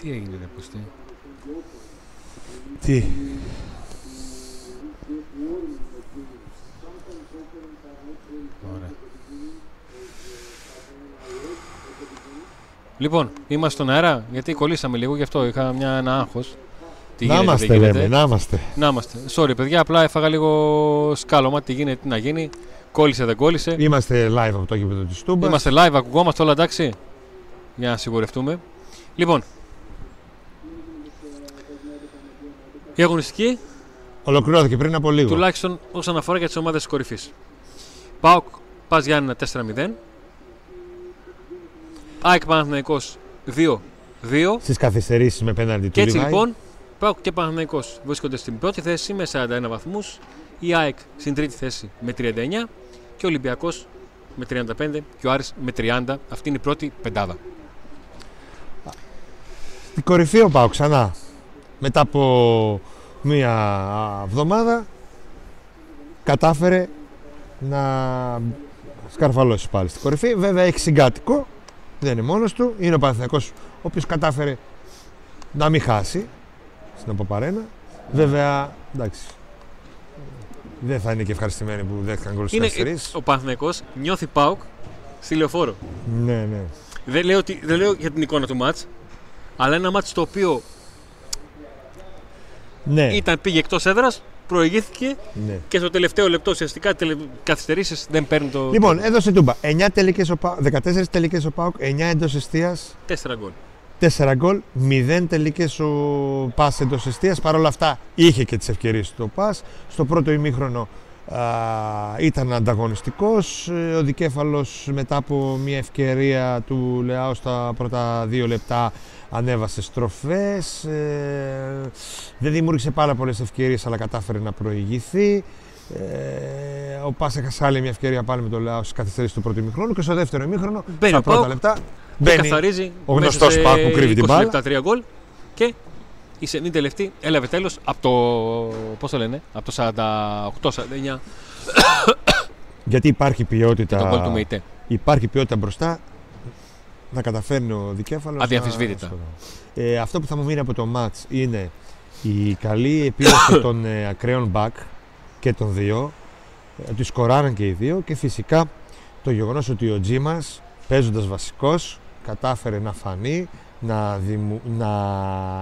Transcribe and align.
Τι 0.00 0.10
έγινε, 0.10 0.36
ρε 0.36 0.48
Κωστή. 0.54 0.86
Τι; 2.80 3.04
Ωραία. 8.76 8.90
Λοιπόν, 12.98 13.30
είμαστε 13.48 13.82
στον 13.82 13.94
αέρα, 13.94 14.24
γιατί 14.32 14.52
κολλήσαμε 14.52 14.98
λίγο, 14.98 15.16
γι' 15.16 15.22
αυτό 15.22 15.46
είχα 15.46 15.72
μια, 15.72 15.90
ένα 15.90 16.18
άγχος. 16.18 16.56
Τι 17.18 17.26
να 17.26 17.32
γίνεται, 17.34 17.44
είμαστε, 17.50 17.66
δεν 17.66 17.76
γίνεται. 17.76 17.98
λέμε, 17.98 18.16
να 18.16 18.22
είμαστε. 18.22 18.60
Να 18.74 18.86
είμαστε. 18.88 19.18
Sorry, 19.34 19.56
παιδιά, 19.56 19.80
απλά 19.80 20.02
έφαγα 20.02 20.28
λίγο 20.28 21.12
σκάλωμα. 21.14 21.62
Τι 21.62 21.72
γίνεται, 21.72 21.98
τι 22.02 22.08
να 22.08 22.16
γίνει. 22.16 22.50
Κόλλησε, 22.92 23.24
δεν 23.24 23.36
κόλλησε. 23.36 23.76
Είμαστε 23.78 24.28
live 24.30 24.52
από 24.54 24.64
το 24.66 24.74
γήπεδο 24.74 25.02
της 25.02 25.22
Τούμπας. 25.22 25.48
Είμαστε 25.48 25.70
live, 25.72 25.94
ακουγόμαστε 25.94 26.42
όλα 26.42 26.52
εντάξει. 26.52 26.92
Για 27.76 27.90
να 27.90 27.96
σιγουρευτούμε. 27.96 28.58
Λοιπόν. 29.16 29.42
Η 32.94 33.02
αγωνιστική, 33.02 33.58
Ολοκληρώθηκε 34.24 34.76
πριν 34.76 34.94
από 34.94 35.10
λίγο. 35.10 35.28
τουλάχιστον 35.28 35.78
όσον 35.92 36.16
αφορά 36.16 36.38
για 36.38 36.46
τις 36.46 36.56
ομάδες 36.56 36.80
της 36.82 36.90
κορυφής. 36.90 37.32
Πάοκ, 38.20 38.44
Πας 38.88 39.04
Γιάννενα 39.04 39.36
4-0. 39.36 39.90
ΑΕΚ 42.20 42.46
Παναθηναϊκός 42.46 43.16
2-2. 43.46 43.78
Στις 44.62 44.76
καθυστερήσεις 44.76 45.42
με 45.42 45.52
πέναντι 45.52 45.86
του 45.86 45.92
Και 45.92 46.00
έτσι 46.00 46.16
Λιβάη. 46.16 46.30
λοιπόν, 46.32 46.54
Πάοκ 46.98 47.20
και 47.20 47.32
Παναθηναϊκός 47.32 48.00
βρίσκονται 48.04 48.36
στην 48.36 48.58
πρώτη 48.58 48.80
θέση 48.80 49.14
με 49.14 49.26
41 49.32 49.66
βαθμούς. 49.68 50.18
Η 50.58 50.74
ΑΕΚ 50.74 50.98
στην 51.16 51.34
τρίτη 51.34 51.56
θέση 51.56 51.90
με 52.00 52.14
39 52.18 52.34
και 53.16 53.26
ο 53.26 53.28
Ολυμπιακός 53.28 53.86
με 54.36 54.46
35 54.50 55.00
και 55.20 55.26
ο 55.26 55.30
Άρης 55.30 55.54
με 55.64 55.72
30. 55.76 56.16
Αυτή 56.28 56.48
είναι 56.48 56.56
η 56.56 56.60
πρώτη 56.60 56.92
πεντάδα. 57.02 57.36
Στην 59.90 60.02
κορυφή 60.02 60.40
ο 60.40 60.48
Πάο 60.48 60.68
ξανά. 60.68 61.14
Μετά 61.78 62.00
από 62.00 62.80
μία 63.22 64.22
εβδομάδα 64.24 64.86
κατάφερε 66.24 66.88
να 67.58 68.40
σκαρφαλώσει 69.10 69.68
πάλι 69.70 69.88
στην 69.88 70.02
κορυφή. 70.02 70.34
Βέβαια 70.34 70.64
έχει 70.64 70.78
συγκάτοικο, 70.78 71.46
δεν 72.00 72.12
είναι 72.12 72.22
μόνος 72.22 72.52
του. 72.52 72.74
Είναι 72.78 72.94
ο 72.94 72.98
Παναθηναϊκός 72.98 73.48
ο 73.48 73.80
οποίος 73.82 74.06
κατάφερε 74.06 74.56
να 75.52 75.68
μην 75.68 75.80
χάσει 75.80 76.28
στην 76.98 77.12
Αποπαρένα. 77.12 77.60
Βέβαια, 78.12 78.72
εντάξει, 78.94 79.20
δεν 80.80 81.00
θα 81.00 81.12
είναι 81.12 81.22
και 81.22 81.32
ευχαριστημένοι 81.32 81.82
που 81.82 81.94
δέχτηκαν 82.04 82.34
γκολ 82.34 82.46
στις 82.46 82.58
Είναι, 82.58 82.68
καθυστερήσεις. 82.68 83.14
ο 83.14 83.22
Παναθηναϊκός 83.22 83.80
νιώθει 83.94 84.26
Πάοκ 84.26 84.60
στη 85.20 85.34
λεωφόρο. 85.34 85.74
Ναι, 86.24 86.46
ναι. 86.50 86.60
Δεν 87.04 87.24
λέω, 87.24 87.38
ότι, 87.38 87.60
δεν 87.64 87.76
λέω 87.78 87.92
για 87.92 88.10
την 88.10 88.22
εικόνα 88.22 88.46
του 88.46 88.56
μάτς, 88.56 88.86
αλλά 89.56 89.74
ένα 89.76 89.90
μάτς 89.90 90.12
το 90.12 90.20
οποίο 90.20 90.62
Ναι, 92.84 93.14
ήταν, 93.14 93.40
πήγε 93.40 93.58
εκτός 93.58 93.86
έδρας, 93.86 94.22
προηγήθηκε 94.48 95.16
ναι. 95.46 95.58
και 95.68 95.78
στο 95.78 95.90
τελευταίο 95.90 96.28
λεπτό 96.28 96.50
ουσιαστικά 96.50 96.94
τελε, 96.94 97.16
καθυστερήσεις 97.42 98.06
δεν 98.10 98.26
παίρνει 98.26 98.48
το 98.48 98.70
Λοιπόν, 98.70 98.98
έδωσε 98.98 99.32
τούμπα. 99.32 99.54
9 99.62 99.86
τελικές 99.94 100.30
ο 100.30 100.36
Πάοκ, 100.36 100.58
14 100.72 101.02
τελικές 101.10 101.44
ο 101.44 101.50
Πάοκ, 101.50 101.74
9 101.78 101.98
εντός 101.98 102.34
εστίας, 102.34 102.96
4 103.08 103.14
γκολ. 103.38 103.50
4 104.00 104.34
γκολ, 104.36 104.60
0 104.88 105.24
τελικές 105.28 105.80
ο 105.80 105.88
Πας 106.54 106.80
εντός 106.80 107.06
εστίας. 107.06 107.40
Παρ' 107.40 107.54
όλα 107.54 107.68
αυτά 107.68 107.98
είχε 108.14 108.44
και 108.44 108.56
τις 108.56 108.68
ευκαιρίες 108.68 109.12
του 109.12 109.24
ο 109.24 109.30
Πας. 109.34 109.62
Στο 109.90 110.04
πρώτο 110.04 110.30
ημίχρονο 110.30 110.88
α, 111.34 111.40
ήταν 112.18 112.52
ανταγωνιστικός. 112.52 113.68
Ε, 113.68 113.94
Ο 113.94 114.02
Δικέφαλος 114.02 114.88
μετά 114.92 115.16
από 115.16 115.58
μια 115.64 115.76
ευκαιρία 115.78 116.60
του 116.66 117.02
Λεάου 117.04 117.34
στα 117.34 117.72
πρώτα 117.76 118.26
δύο 118.26 118.46
λεπτά 118.46 118.92
ανέβασε 119.30 119.82
στροφές. 119.82 120.84
Ε, 120.84 121.90
δεν 122.38 122.52
δημιούργησε 122.52 122.90
πάρα 122.90 123.14
πολλές 123.14 123.40
ευκαιρίες 123.40 123.86
αλλά 123.86 123.96
κατάφερε 123.96 124.38
να 124.38 124.52
προηγηθεί. 124.52 125.44
Ε, 125.94 127.00
ο 127.04 127.12
Πας 127.12 127.36
έχασε 127.36 127.64
άλλη 127.64 127.80
μια 127.80 127.90
ευκαιρία 127.90 128.22
πάλι 128.22 128.42
με 128.42 128.48
τον 128.48 128.62
Λεάου 128.62 128.82
στις 128.82 128.92
καθυστερήσεις 128.92 129.36
του 129.36 129.42
πρώτου 129.42 129.58
ημίχρονου 129.58 129.92
και 129.92 130.02
στο 130.02 130.14
δεύτερο 130.14 130.44
ημίχρονο, 130.44 130.84
Μπαίνει 130.98 131.08
στα 131.08 131.18
ο 131.18 131.22
πρώτα 131.22 131.38
Πάοκ 131.38 131.48
λεπτά, 131.48 131.72
Και 131.72 131.80
μπαίνει 132.18 132.42
καθαρίζει 132.48 132.92
ο 133.06 133.14
μέσα 133.14 133.20
γνωστός 133.26 133.52
σε 133.52 133.60
Πάοκ 133.60 133.78
που 133.80 133.90
κρύβει 133.90 134.14
την 134.14 134.24
20 134.24 134.26
μπάλα. 134.26 134.42
λεπτά 134.42 134.62
3 134.64 134.80
γκολ 134.82 135.02
και 135.54 135.74
η 136.38 136.46
σενή 136.46 136.70
τελευταία 136.70 137.08
έλαβε 137.20 137.46
τέλος 137.46 137.78
από 137.84 137.98
το, 138.00 138.76
πώς 138.98 139.10
το 139.10 139.18
λένε, 139.18 139.42
από 139.52 139.72
το 139.72 139.92
48-49 140.62 141.18
γιατί 142.84 143.08
υπάρχει 143.08 143.44
και 143.44 143.56
τον 143.58 143.58
γκολ 143.68 143.76
του 143.76 143.86
ποιότητα, 143.86 144.30
ΜΕΙΤΕ. 144.30 144.62
υπάρχει 144.88 145.26
ποιότητα 145.26 145.56
μπροστά 145.56 145.98
να 147.10 147.22
καταφέρνει 147.22 147.72
ο 147.72 147.92
δικέφαλος 147.96 148.42
Αδιαμφισβήτητα. 148.42 149.06
να- 149.06 149.82
Ε, 149.82 149.98
αυτό 149.98 150.20
που 150.20 150.26
θα 150.26 150.36
μου 150.36 150.44
μείνει 150.44 150.60
από 150.60 150.74
το 150.74 150.86
μάτς 150.86 151.24
είναι 151.28 151.70
η 152.22 152.54
καλή 152.54 153.06
επίδοση 153.06 153.60
των 153.62 153.84
ε, 153.84 154.06
ακραίων 154.08 154.46
μπακ 154.46 154.74
και 155.40 155.52
των 155.52 155.74
δύο 155.74 156.12
ε, 156.86 156.90
ότι 156.90 157.04
σκοράραν 157.04 157.54
και 157.54 157.66
οι 157.66 157.72
δύο 157.72 158.02
και 158.04 158.14
φυσικά 158.14 158.64
το 159.24 159.30
γεγονός 159.30 159.68
ότι 159.68 159.90
ο 159.90 160.00
Τζίμας 160.00 160.62
παίζοντας 160.88 161.26
βασικός 161.26 161.98
κατάφερε 162.32 162.78
να 162.78 162.92
φανεί 162.92 163.48
να, 163.80 164.16
δημου- 164.16 164.60
να 164.78 164.90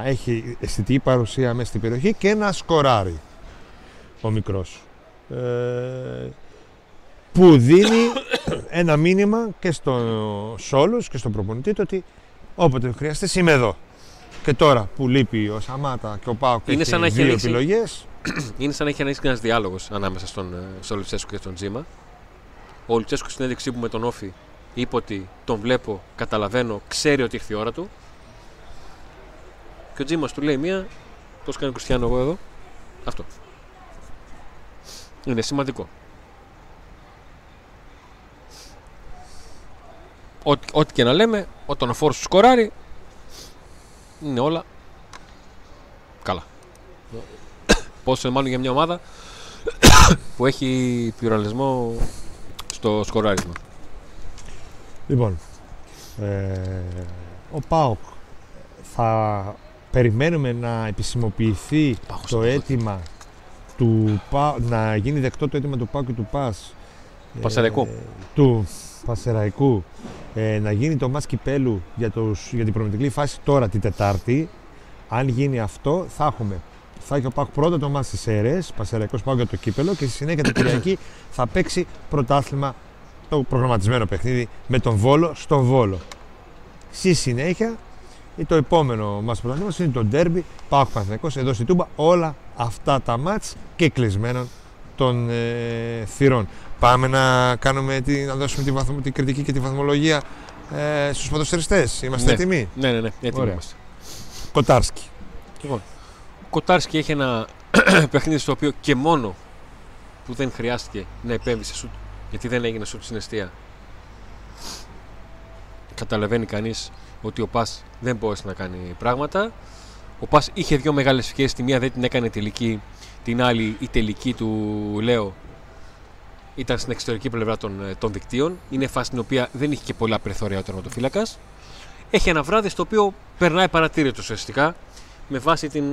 έχει 0.05 0.57
αισθητική 0.61 0.99
παρουσία 0.99 1.55
μέσα 1.55 1.69
στην 1.69 1.81
περιοχή 1.81 2.13
και 2.15 2.35
να 2.35 2.53
σκοράρει 2.53 3.21
ο 4.21 4.31
μικρός. 4.31 4.81
Ε, 5.31 6.29
που 7.33 7.57
δίνει 7.59 7.99
ένα 8.81 8.97
μήνυμα 8.97 9.49
και 9.59 9.73
στους 9.73 10.73
όλους 10.73 11.09
και 11.09 11.19
στον 11.19 11.33
προπονητή 11.33 11.73
του 11.73 11.81
ότι 11.87 12.05
όποτε 12.57 12.93
χρειαστείς 12.97 13.35
είμαι 13.35 13.53
εδώ. 13.53 13.77
Και 14.45 14.53
τώρα 14.55 14.89
που 14.97 15.09
λείπει 15.09 15.49
ο 15.49 15.61
Σαμάτα 15.61 16.19
και 16.23 16.29
ο 16.29 16.35
Πάοκ 16.35 16.63
Είναι 16.69 16.81
έχει 16.81 16.91
σαν 16.91 17.01
να 17.01 17.07
έχει 17.07 17.15
δύο 17.15 17.25
ανοίξει- 17.25 17.45
επιλογές. 17.47 18.07
Είναι 18.59 18.73
σαν 18.73 18.87
να 18.87 18.93
έχει 18.93 19.03
ανοίξει 19.03 19.21
ένας 19.25 19.41
διάλογος 19.41 19.91
ανάμεσα 19.91 20.27
στον, 20.27 20.55
ε, 20.55 20.63
στον 20.81 20.97
Λουτσέσκου 20.97 21.31
και 21.31 21.37
στον 21.37 21.55
Τζίμα. 21.55 21.87
Ο 22.87 22.97
Λουτσέσκου 22.99 23.31
στην 23.31 23.45
έδειξή 23.45 23.73
που 23.73 23.79
με 23.81 23.89
τον 23.89 24.05
Όφη 24.05 24.33
είπε 24.81 24.97
ότι 24.97 25.29
τον 25.45 25.61
βλέπω, 25.61 26.03
καταλαβαίνω, 26.17 26.81
ξέρει 26.89 27.23
ότι 27.23 27.37
ήρθε 27.37 27.55
η 27.55 27.57
ώρα 27.57 27.73
του. 27.73 27.91
Και 29.95 30.03
ο 30.03 30.05
Τζίμα 30.05 30.29
του 30.29 30.43
λέει 30.43 30.57
μία, 30.57 30.87
πώς 31.45 31.57
κάνει 31.57 31.71
ο 31.71 31.73
Κριστιανό 31.75 32.07
εγώ 32.07 32.19
εδώ. 32.19 32.39
Αυτό. 33.05 33.25
Είναι 35.25 35.43
σημαντικό. 35.43 35.89
Ό,τι, 40.43 40.67
ό,τι 40.73 40.93
και 40.93 41.05
να 41.05 41.13
λέμε, 41.13 41.49
όταν 41.67 41.91
ο 41.91 41.95
φόρος 41.95 42.17
σου 42.17 42.23
σκοράρει, 42.23 42.73
είναι 44.23 44.41
όλα 44.41 44.65
καλά. 46.23 46.43
Πόσο 48.05 48.31
μάλλον 48.31 48.49
για 48.49 48.59
μια 48.59 48.71
ομάδα 48.71 49.01
που 50.37 50.47
έχει 50.47 51.13
πλουραλισμό 51.19 51.97
στο 52.73 53.03
σκοράρισμα. 53.05 53.53
Λοιπόν, 55.09 55.39
ε, 56.21 56.61
ο 57.53 57.59
ΠΑΟΚ 57.69 57.99
θα 58.83 59.55
περιμένουμε 59.91 60.53
να 60.53 60.87
επισημοποιηθεί 60.87 61.97
Πάω 62.09 62.19
το 62.21 62.27
στο 62.27 62.43
αίτημα 62.43 63.01
του 63.77 64.21
ΠΑ, 64.31 64.57
να 64.59 64.97
γίνει 64.97 65.21
δεκτό 65.21 65.49
το 65.49 65.57
αίτημα 65.57 65.77
του 65.77 65.89
ΠΑΟΚ 65.89 66.07
και 66.07 66.13
του 66.13 66.29
ΠΑΣ 66.31 66.75
Πασεραϊκού. 67.41 67.81
ε, 67.81 67.89
του 68.35 68.67
Πασεραϊκού 69.07 69.85
ε, 70.35 70.59
να 70.59 70.73
γίνει 70.73 70.97
το 70.97 71.09
μάτς 71.09 71.27
κυπέλου 71.27 71.83
για, 71.95 72.11
τους, 72.11 72.53
για 72.53 72.65
την 72.65 72.73
προμηθευτική 72.73 73.11
φάση 73.11 73.39
τώρα 73.45 73.69
την 73.69 73.81
Τετάρτη 73.81 74.49
αν 75.09 75.29
γίνει 75.29 75.61
αυτό 75.61 76.07
θα 76.09 76.25
έχουμε 76.25 76.61
θα 77.01 77.17
έχει 77.17 77.27
ο 77.27 77.31
ΠΑΟΚ 77.31 77.49
πρώτα 77.51 77.79
το 77.79 77.89
μάτς 77.89 78.07
στις 78.07 78.27
αίρες 78.27 78.73
Πασεραϊκός 78.77 79.23
ΠΑΟΚ 79.23 79.37
για 79.37 79.47
το 79.47 79.57
κύπελο 79.57 79.95
και 79.95 80.05
στη 80.05 80.17
συνέχεια 80.17 80.43
την 80.43 80.53
Κυριακή 80.53 80.99
θα 81.31 81.47
παίξει 81.47 81.87
πρωτάθλημα 82.11 82.75
το 83.29 83.43
προγραμματισμένο 83.43 84.07
παιχνίδι 84.07 84.49
με 84.67 84.79
τον 84.79 84.97
Βόλο 84.97 85.33
στον 85.35 85.63
Βόλο. 85.63 85.99
Στη 86.93 87.15
συνέχεια 87.15 87.77
το 88.47 88.55
επόμενο 88.55 89.21
μας 89.25 89.41
πρωταθλήμα 89.41 89.73
είναι 89.79 89.89
το 89.89 90.05
ντέρμπι 90.05 90.45
Πάοκ 90.69 90.89
Παναθηναϊκός 90.89 91.37
εδώ 91.37 91.53
στη 91.53 91.65
Τούμπα 91.65 91.87
όλα 91.97 92.37
αυτά 92.57 93.01
τα 93.03 93.17
μάτς 93.19 93.55
και 93.77 93.89
κλεισμένων 93.89 94.49
των 94.97 95.31
ε, 95.31 96.05
θυρών. 96.07 96.49
Πάμε 96.81 97.07
να, 97.07 97.57
κάνουμε 97.57 98.01
τη, 98.01 98.25
να 98.25 98.35
δώσουμε 98.35 98.65
τη, 98.65 98.73
βαθμο, 98.73 99.01
τη 99.01 99.11
κριτική 99.11 99.43
και 99.43 99.53
τη 99.53 99.61
βαθμολογία 99.61 100.23
ε, 101.09 101.13
στους 101.13 101.29
ποδοσφαιριστές. 101.29 102.03
Είμαστε 102.03 102.27
Ναι. 102.27 102.33
έτοιμοι; 102.33 102.69
Ναι, 102.75 102.93
ναι, 102.93 103.01
ναι, 103.01 103.09
έτοιμοι 103.21 103.41
Ωραία. 103.41 103.53
είμαστε. 103.53 103.75
Κοτάρσκι. 104.53 105.03
Λοιπόν, 105.63 105.83
ο 106.43 106.47
Κοτάρσκι 106.51 106.99
έχει 106.99 107.13
ένα 107.13 107.47
παιχνίδι 108.11 108.39
στο 108.39 108.53
οποίο 108.53 108.73
και 108.81 108.95
μόνο 108.95 109.35
που 110.27 110.35
δεν 110.35 110.51
χρειάστηκε 110.55 111.07
να 111.23 111.33
επέμβει 111.33 111.65
σε 111.65 111.75
σουτ, 111.75 111.91
γιατί 112.37 112.49
δεν 112.57 112.65
έγινε 112.65 112.85
σουτ 112.85 113.03
στην 113.03 113.17
αιστεία. 113.17 113.53
Καταλαβαίνει 115.95 116.47
κανείς 116.47 116.91
ότι 117.23 117.41
ο 117.41 117.47
Πας 117.47 117.85
δεν 118.01 118.17
μπόρεσε 118.17 118.43
να 118.47 118.53
κάνει 118.53 118.97
πράγματα. 118.99 119.53
Ο 120.21 120.27
Πας 120.27 120.51
είχε 120.55 120.77
δύο 120.77 120.93
μεγάλες 120.93 121.27
ευκαιρίες, 121.27 121.53
τη 121.53 121.63
μία 121.63 121.79
δεν 121.79 121.93
την 121.93 122.05
έκανε 122.05 122.31
τελική, 122.31 122.81
Την 123.25 123.43
άλλη, 123.43 123.77
η 123.79 123.89
τελική 123.89 124.35
του 124.35 124.49
Λέο 125.03 125.35
ήταν 126.55 126.79
στην 126.79 126.93
εξωτερική 126.93 127.31
πλευρά 127.31 127.57
των, 127.57 127.85
ε, 127.89 127.95
των 127.95 128.13
δικτύων. 128.13 128.59
Είναι 128.71 128.87
φάση 128.87 129.07
στην 129.07 129.19
οποία 129.19 129.49
δεν 129.53 129.73
είχε 129.73 129.83
και 129.85 129.95
πολλά 129.95 130.19
περιθώρια 130.19 130.59
ο 130.59 130.63
τερματοφύλακας. 130.63 131.39
Έχει 132.11 132.29
ένα 132.29 132.43
βράδυ 132.43 132.69
στο 132.69 132.83
οποίο 132.83 133.15
περνάει 133.39 133.69
παρατήρητος 133.69 134.19
ουσιαστικά 134.19 134.75
με 135.29 135.39
βάση 135.39 135.69
την, 135.69 135.85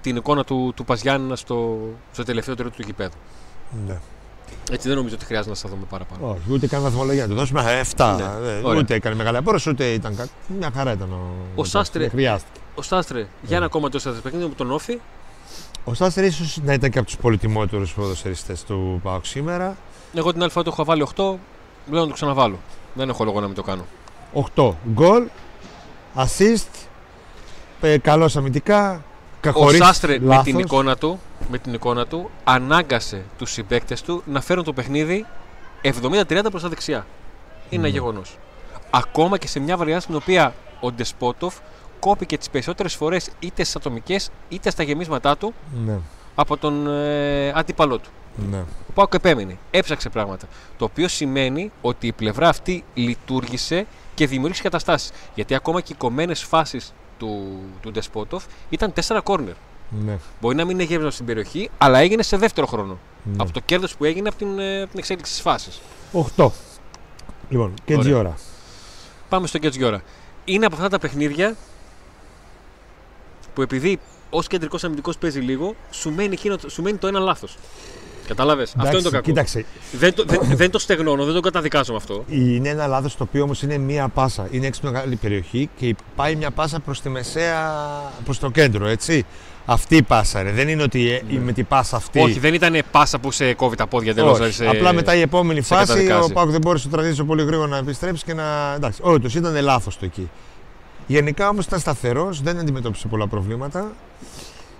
την 0.00 0.16
εικόνα 0.16 0.44
του, 0.44 0.72
του 0.76 0.84
Παζιάννα 0.84 1.36
στο, 1.36 1.78
στο 2.12 2.22
τελευταίο 2.22 2.54
τρίτο 2.54 2.70
του 2.70 2.82
γηπέδου. 2.82 3.16
Ναι. 3.86 4.00
Έτσι 4.72 4.88
δεν 4.88 4.96
νομίζω 4.96 5.14
ότι 5.14 5.24
χρειάζεται 5.24 5.50
να 5.50 5.56
σας 5.56 5.70
δούμε 5.70 5.82
παραπάνω. 5.90 6.28
Όχι, 6.30 6.40
ούτε 6.52 6.66
καν 6.66 6.82
βαθμολογία. 6.82 7.22
Να 7.22 7.28
του 7.28 7.34
δώσουμε 7.34 7.80
7. 7.96 8.14
Ναι, 8.16 8.22
Ε, 8.50 8.60
ωραία. 8.62 8.80
ούτε 8.80 8.94
έκανε 8.94 9.14
μεγάλη 9.14 9.36
απόρρωση, 9.36 9.70
ούτε 9.70 9.84
ήταν 9.84 10.16
κάτι. 10.16 10.30
Μια 10.58 10.70
χαρά 10.74 10.92
ήταν 10.92 11.12
ο. 11.12 11.32
Ο 11.54 11.64
Σάστρε- 11.64 12.02
Δεν 12.02 12.10
χρειάστηκε. 12.10 12.60
Ο 12.74 12.82
Στάστρε, 12.82 13.26
για 13.42 13.56
ένα 13.56 13.66
ακόμα 13.66 13.88
τόσο 13.88 14.10
παιχνίδι 14.22 14.44
με 14.46 14.54
τον 14.54 14.70
Όφη. 14.70 15.00
Ο 15.84 15.94
Σάστρε 15.94 16.26
ίσως 16.26 16.58
να 16.64 16.72
ήταν 16.72 16.90
και 16.90 16.98
από 16.98 17.06
τους 17.06 17.16
πολυτιμότερους 17.16 17.92
ποδοσφαιριστές 17.92 18.64
του 18.64 19.00
ΠΑΟΚ 19.02 19.24
σήμερα. 19.26 19.76
Εγώ 20.14 20.32
την 20.32 20.42
αλφα 20.42 20.62
του 20.62 20.68
έχω 20.68 20.84
βάλει 20.84 21.02
8. 21.02 21.38
Λέω 21.90 22.00
να 22.00 22.06
το 22.06 22.12
ξαναβάλω. 22.14 22.58
Δεν 22.94 23.08
έχω 23.08 23.24
λόγο 23.24 23.40
να 23.40 23.46
μην 23.46 23.54
το 23.56 23.62
κάνω. 23.62 23.84
8 24.32 24.74
γκολ, 24.92 25.22
assist, 26.16 26.86
ε, 27.80 27.98
καλός 27.98 28.36
αμυντικά. 28.36 29.04
κα- 29.40 29.50
Ο 29.50 29.60
χωρίς 29.62 29.78
Σάστρε 29.84 30.18
με 30.18 30.26
λάθος. 30.26 30.44
την, 30.44 30.58
εικόνα 30.58 30.96
του, 30.96 31.20
με 31.50 31.58
την 31.58 31.74
εικόνα 31.74 32.06
του 32.06 32.30
ανάγκασε 32.44 33.22
τους 33.38 33.50
συμπαίκτες 33.52 34.02
του 34.02 34.22
να 34.26 34.40
φέρουν 34.40 34.64
το 34.64 34.72
παιχνίδι 34.72 35.26
70-30 35.82 36.24
προς 36.50 36.62
τα 36.62 36.68
δεξιά. 36.68 36.96
Είναι 36.96 37.06
ένα 37.70 37.82
Ναι. 37.82 37.88
γεγονός. 37.88 38.38
Ακόμα 38.90 39.38
και 39.38 39.46
σε 39.48 39.60
μια 39.60 39.76
βαριά 39.76 40.00
στην 40.00 40.14
οποία 40.14 40.54
ο 40.80 40.92
Ντεσπότοφ 40.92 41.56
κόπηκε 42.00 42.38
τις 42.38 42.50
περισσότερες 42.50 42.94
φορές 42.94 43.30
είτε 43.40 43.62
στις 43.62 43.76
ατομικές 43.76 44.30
είτε 44.48 44.70
στα 44.70 44.82
γεμίσματά 44.82 45.36
του 45.36 45.54
Ναι, 45.86 45.98
από 46.34 46.56
τον 46.56 46.86
ε, 46.86 47.48
αντίπαλό 47.54 47.98
του. 47.98 48.10
ναι. 48.50 48.58
Ο 48.88 48.92
Πάοκ 48.94 49.14
επέμεινε, 49.14 49.58
έψαξε 49.70 50.08
πράγματα. 50.08 50.46
Το 50.78 50.84
οποίο 50.84 51.08
σημαίνει 51.08 51.70
ότι 51.80 52.06
η 52.06 52.12
πλευρά 52.12 52.48
αυτή 52.48 52.84
λειτουργήσε 52.94 53.86
και 54.14 54.26
δημιούργησε 54.26 54.62
καταστάσεις. 54.62 55.10
Γιατί 55.34 55.54
ακόμα 55.54 55.80
και 55.80 55.92
οι 55.92 55.96
κομμένες 55.96 56.42
φάσεις 56.42 56.92
του, 57.18 57.58
του 57.80 57.90
Ντεσπότοφ 57.90 58.44
ήταν 58.68 58.92
4 58.92 59.20
κόρνερ. 59.22 59.54
Ναι, 60.04 60.18
Μπορεί 60.40 60.56
να 60.56 60.64
μην 60.64 60.80
έγινε 60.80 61.10
στην 61.10 61.24
περιοχή, 61.26 61.70
αλλά 61.78 61.98
έγινε 61.98 62.22
σε 62.22 62.36
δεύτερο 62.36 62.66
χρόνο. 62.66 62.98
ναι. 63.24 63.34
Από 63.36 63.52
το 63.52 63.60
κέρδος 63.64 63.96
που 63.96 64.04
έγινε 64.04 64.28
από 64.28 64.38
την, 64.38 64.58
ε, 64.58 64.80
από 64.82 64.90
την 64.90 64.98
εξέλιξη 64.98 65.32
της 65.32 65.40
φάσης. 65.42 65.80
8. 66.36 66.50
Λοιπόν, 67.48 67.74
και 67.84 67.94
έτσι 67.94 68.08
Ωραία. 68.08 68.20
ώρα. 68.20 68.36
Πάμε 69.28 69.46
στο 69.46 69.58
Κετζιόρα. 69.58 70.02
Είναι 70.44 70.66
από 70.66 70.74
αυτά 70.74 70.88
τα 70.88 70.98
παιχνίδια 70.98 71.56
που 73.54 73.62
επειδή 73.62 73.98
ως 74.30 74.46
κεντρικός 74.46 74.84
αμυντικός 74.84 75.18
παίζει 75.18 75.40
λίγο, 75.40 75.74
σου 75.90 76.10
μένει, 76.12 76.32
εκείνο, 76.32 76.56
σου 76.66 76.82
μένει 76.82 76.96
το 76.96 77.06
ένα 77.06 77.18
λάθος. 77.18 77.56
Κατάλαβε. 78.26 78.62
Αυτό 78.62 78.76
είναι 78.78 78.90
το 78.90 78.96
Εντάξει, 78.96 79.10
κακό. 79.10 79.24
Κοίταξε, 79.24 79.64
Δεν, 79.92 80.14
το, 80.14 80.24
δεν, 80.26 80.40
δεν 80.56 80.70
το 80.70 80.78
στεγνώνω, 80.78 81.24
δεν 81.24 81.34
το 81.34 81.40
καταδικάζω 81.40 81.92
με 81.92 81.98
αυτό. 81.98 82.24
είναι 82.28 82.68
ένα 82.68 82.86
λάθος 82.86 83.16
το 83.16 83.22
οποίο 83.22 83.42
όμως 83.42 83.62
είναι 83.62 83.78
μία 83.78 84.08
πάσα. 84.08 84.48
Είναι 84.50 84.66
έξω 84.66 84.80
από 84.84 84.92
μεγάλη 84.92 85.16
περιοχή 85.16 85.70
και 85.76 85.96
πάει 86.16 86.36
μια 86.36 86.50
πάσα 86.50 86.80
προς 86.80 87.00
τη 87.00 87.08
μεσαία, 87.08 87.82
προς 88.24 88.38
το 88.38 88.50
κέντρο, 88.50 88.86
έτσι. 88.86 89.26
Αυτή 89.66 89.96
η 89.96 90.02
πάσα, 90.02 90.42
ρε. 90.42 90.50
Δεν 90.50 90.68
είναι 90.68 90.82
ότι 90.82 91.10
ε, 91.10 91.38
με 91.38 91.52
την 91.52 91.66
πάσα 91.66 91.96
αυτή. 91.96 92.20
Όχι, 92.20 92.38
δεν 92.38 92.54
ήταν 92.54 92.82
πάσα 92.90 93.18
που 93.18 93.30
σε 93.30 93.54
κόβει 93.54 93.76
τα 93.76 93.86
πόδια 93.86 94.10
εντελώ. 94.10 94.30
Όχι. 94.30 94.66
Απλά 94.66 94.92
μετά 94.92 95.14
η 95.14 95.20
επόμενη 95.20 95.62
σε 95.62 95.74
φάση 95.74 95.86
καταδικάζει. 95.86 96.30
ο 96.30 96.32
Πάκου 96.32 96.50
δεν 96.50 96.60
μπόρεσε 96.60 96.88
το 96.88 96.96
τραβήξει 96.96 97.24
πολύ 97.24 97.44
γρήγορα 97.44 97.68
να 97.68 97.76
επιστρέψει 97.76 98.24
και 98.24 98.34
να. 98.34 98.72
Εντάξει, 98.76 99.00
όντως 99.02 99.34
ήταν 99.34 99.62
λάθος 99.62 99.98
το 99.98 100.04
εκεί. 100.04 100.30
Γενικά 101.06 101.48
όμως 101.48 101.64
ήταν 101.64 101.78
σταθερός, 101.78 102.42
δεν 102.42 102.58
αντιμετώπισε 102.58 103.08
πολλά 103.08 103.26
προβλήματα. 103.26 103.92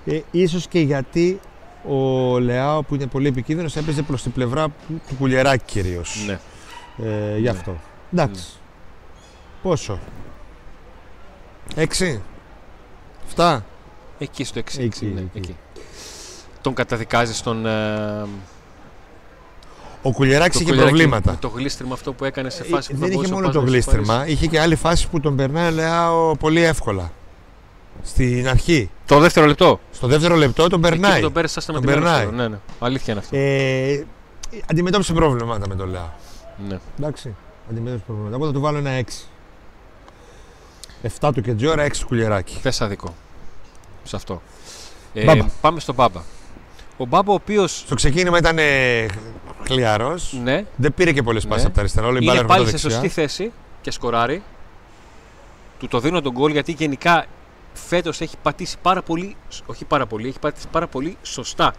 Ε, 0.05 0.21
ίσως 0.31 0.67
και 0.67 0.81
γιατί 0.81 1.41
ο 1.89 2.39
Λεάο 2.39 2.83
που 2.83 2.95
είναι 2.95 3.07
πολύ 3.07 3.29
επικίνδυνος 3.29 3.77
έπαιζε 3.77 4.03
προς 4.03 4.23
την 4.23 4.33
πλευρά 4.33 4.65
του 4.65 5.01
του 5.09 5.15
Κουλιεράκη 5.19 5.65
κυρίως. 5.67 6.25
Ναι. 6.27 6.39
Ε, 7.07 7.39
γι' 7.39 7.49
αυτό. 7.49 7.77
Εντάξει. 8.13 8.45
Πόσο; 9.63 9.99
Έξι; 11.75 12.23
Εφτά; 13.27 13.65
Εκεί 14.23 14.45
στο 14.45 14.61
6. 14.61 14.79
Εκεί, 14.79 15.05
ναι, 15.07 15.21
εκεί. 15.21 15.29
εκεί. 15.39 15.57
Τον 16.61 16.75
καταδικάζεις 16.75 17.37
στον. 17.37 17.67
ε, 17.67 18.27
Ο 20.03 20.13
Κουλιεράκη 20.13 20.51
το 20.53 20.59
είχε 20.59 20.65
κουλιαράκι 20.71 20.95
προβλήματα. 20.97 21.31
με 21.31 21.37
Το 21.41 21.49
γλίστριμα 21.49 21.95
αυτό 21.95 22.13
που 22.13 22.25
έκανε 22.25 22.51
σε 22.51 22.63
Ε, 22.63 22.67
φάση 22.67 22.89
που 22.93 22.99
θα 22.99 23.01
δεν 23.01 23.07
είχε 23.09 23.15
μπορούσε 23.17 23.33
μόνο 23.35 23.47
ο 23.47 23.51
το 23.51 23.59
Πάζος 23.61 23.65
να 23.65 23.71
γλίστριμα, 23.77 24.17
πάρει. 24.19 24.33
είχε 24.33 24.47
και 24.47 24.61
άλλη 24.61 24.75
φάση 24.77 25.09
που 25.09 25.21
τον 25.21 25.37
περνάει 25.37 25.69
ο 25.69 25.71
Λεάο 25.75 26.37
πολύ 26.37 26.63
εύκολα. 26.63 27.13
Στην 28.03 28.49
αρχή. 28.49 28.91
Το 29.07 29.19
δεύτερο 29.19 29.47
λεπτό. 29.47 29.81
Στο 29.93 30.07
δεύτερο 30.07 30.35
λεπτό 30.35 30.69
τον 30.69 30.85
Εκεί 30.85 30.91
περνάει. 30.91 31.15
που 31.17 31.21
τον 31.23 31.33
πέρασε 31.33 31.61
στα 31.61 31.73
Τον 31.73 31.83
σταματημένο 31.83 32.07
περνάει. 32.17 32.25
χώρο. 32.25 32.37
Ναι, 32.43 32.49
ναι. 32.49 32.59
Αλήθεια 32.79 33.13
είναι 33.13 33.23
αυτό. 33.23 33.37
Ε, 33.37 34.07
αντιμετώπισε 34.71 35.13
προβλήματα 35.13 35.69
με 35.69 35.75
τον 35.75 35.89
Λεάο. 35.91 36.09
Ναι. 36.69 36.79
Εντάξει. 36.99 37.35
Αντιμετώπισε 37.71 38.05
προβλήματα. 38.07 38.37
Εγώ 38.37 38.47
θα 38.47 38.53
του 38.53 38.61
βάλω 38.61 38.79
ένα 38.79 38.91
6. 38.91 39.27
7 41.21 41.31
του 41.35 41.41
Κεντζόρα, 41.41 41.85
6 41.85 41.91
του 42.01 42.07
Κουλιεράκη. 42.07 42.59
Θες 42.63 42.81
αδικό. 42.81 43.15
Σε 44.03 44.17
αυτό. 44.17 44.43
Ε, 45.15 45.25
Μπάμπα. 45.25 45.45
πάμε 45.61 45.81
στον 45.81 45.95
Μπάμπα. 45.95 46.21
Ο 46.97 47.05
Μπάμπα 47.05 47.31
ο 47.33 47.35
οποίο. 47.35 47.67
Στο 47.67 47.95
ξεκίνημα 47.95 48.39
ήταν 48.39 48.59
χλιαρός. 49.67 50.39
Ναι, 50.43 50.65
Δεν 50.77 50.95
πήρε 50.95 51.13
και 51.13 51.23
πολλές 51.23 51.45
Ναι. 51.45 51.51
πάσεις 51.51 51.65
από 51.67 51.75
τα 51.75 51.81
αριστερά. 51.81 52.07
Όλη 52.07 52.17
η 52.17 52.21
μπάλα 52.21 52.33
είναι 52.33 52.41
έρχονταν 52.41 52.65
πάλι 52.65 52.79
σε 52.79 52.89
δεξιά. 52.89 52.91
σωστή 52.91 53.09
θέση 53.21 53.53
και 53.81 53.91
σκοράρει. 53.91 54.43
Του 55.79 55.89
το 55.89 56.01
δίνω 56.01 56.21
τον 56.21 56.33
γκολ 56.33 56.53
γιατί 56.53 56.73
γενικά 56.73 57.27
φέτος 57.73 58.21
έχει 58.21 58.37
πατήσει 58.43 58.77
πάρα 58.83 59.03
πολύ, 59.03 59.37
όχι 59.67 59.85
πάρα 59.85 60.07
πολύ, 60.07 60.29
έχει 60.29 60.39
πατήσει 60.39 60.67
πάρα 60.71 60.87
πολύ 60.87 61.17
σωστά 61.23 61.75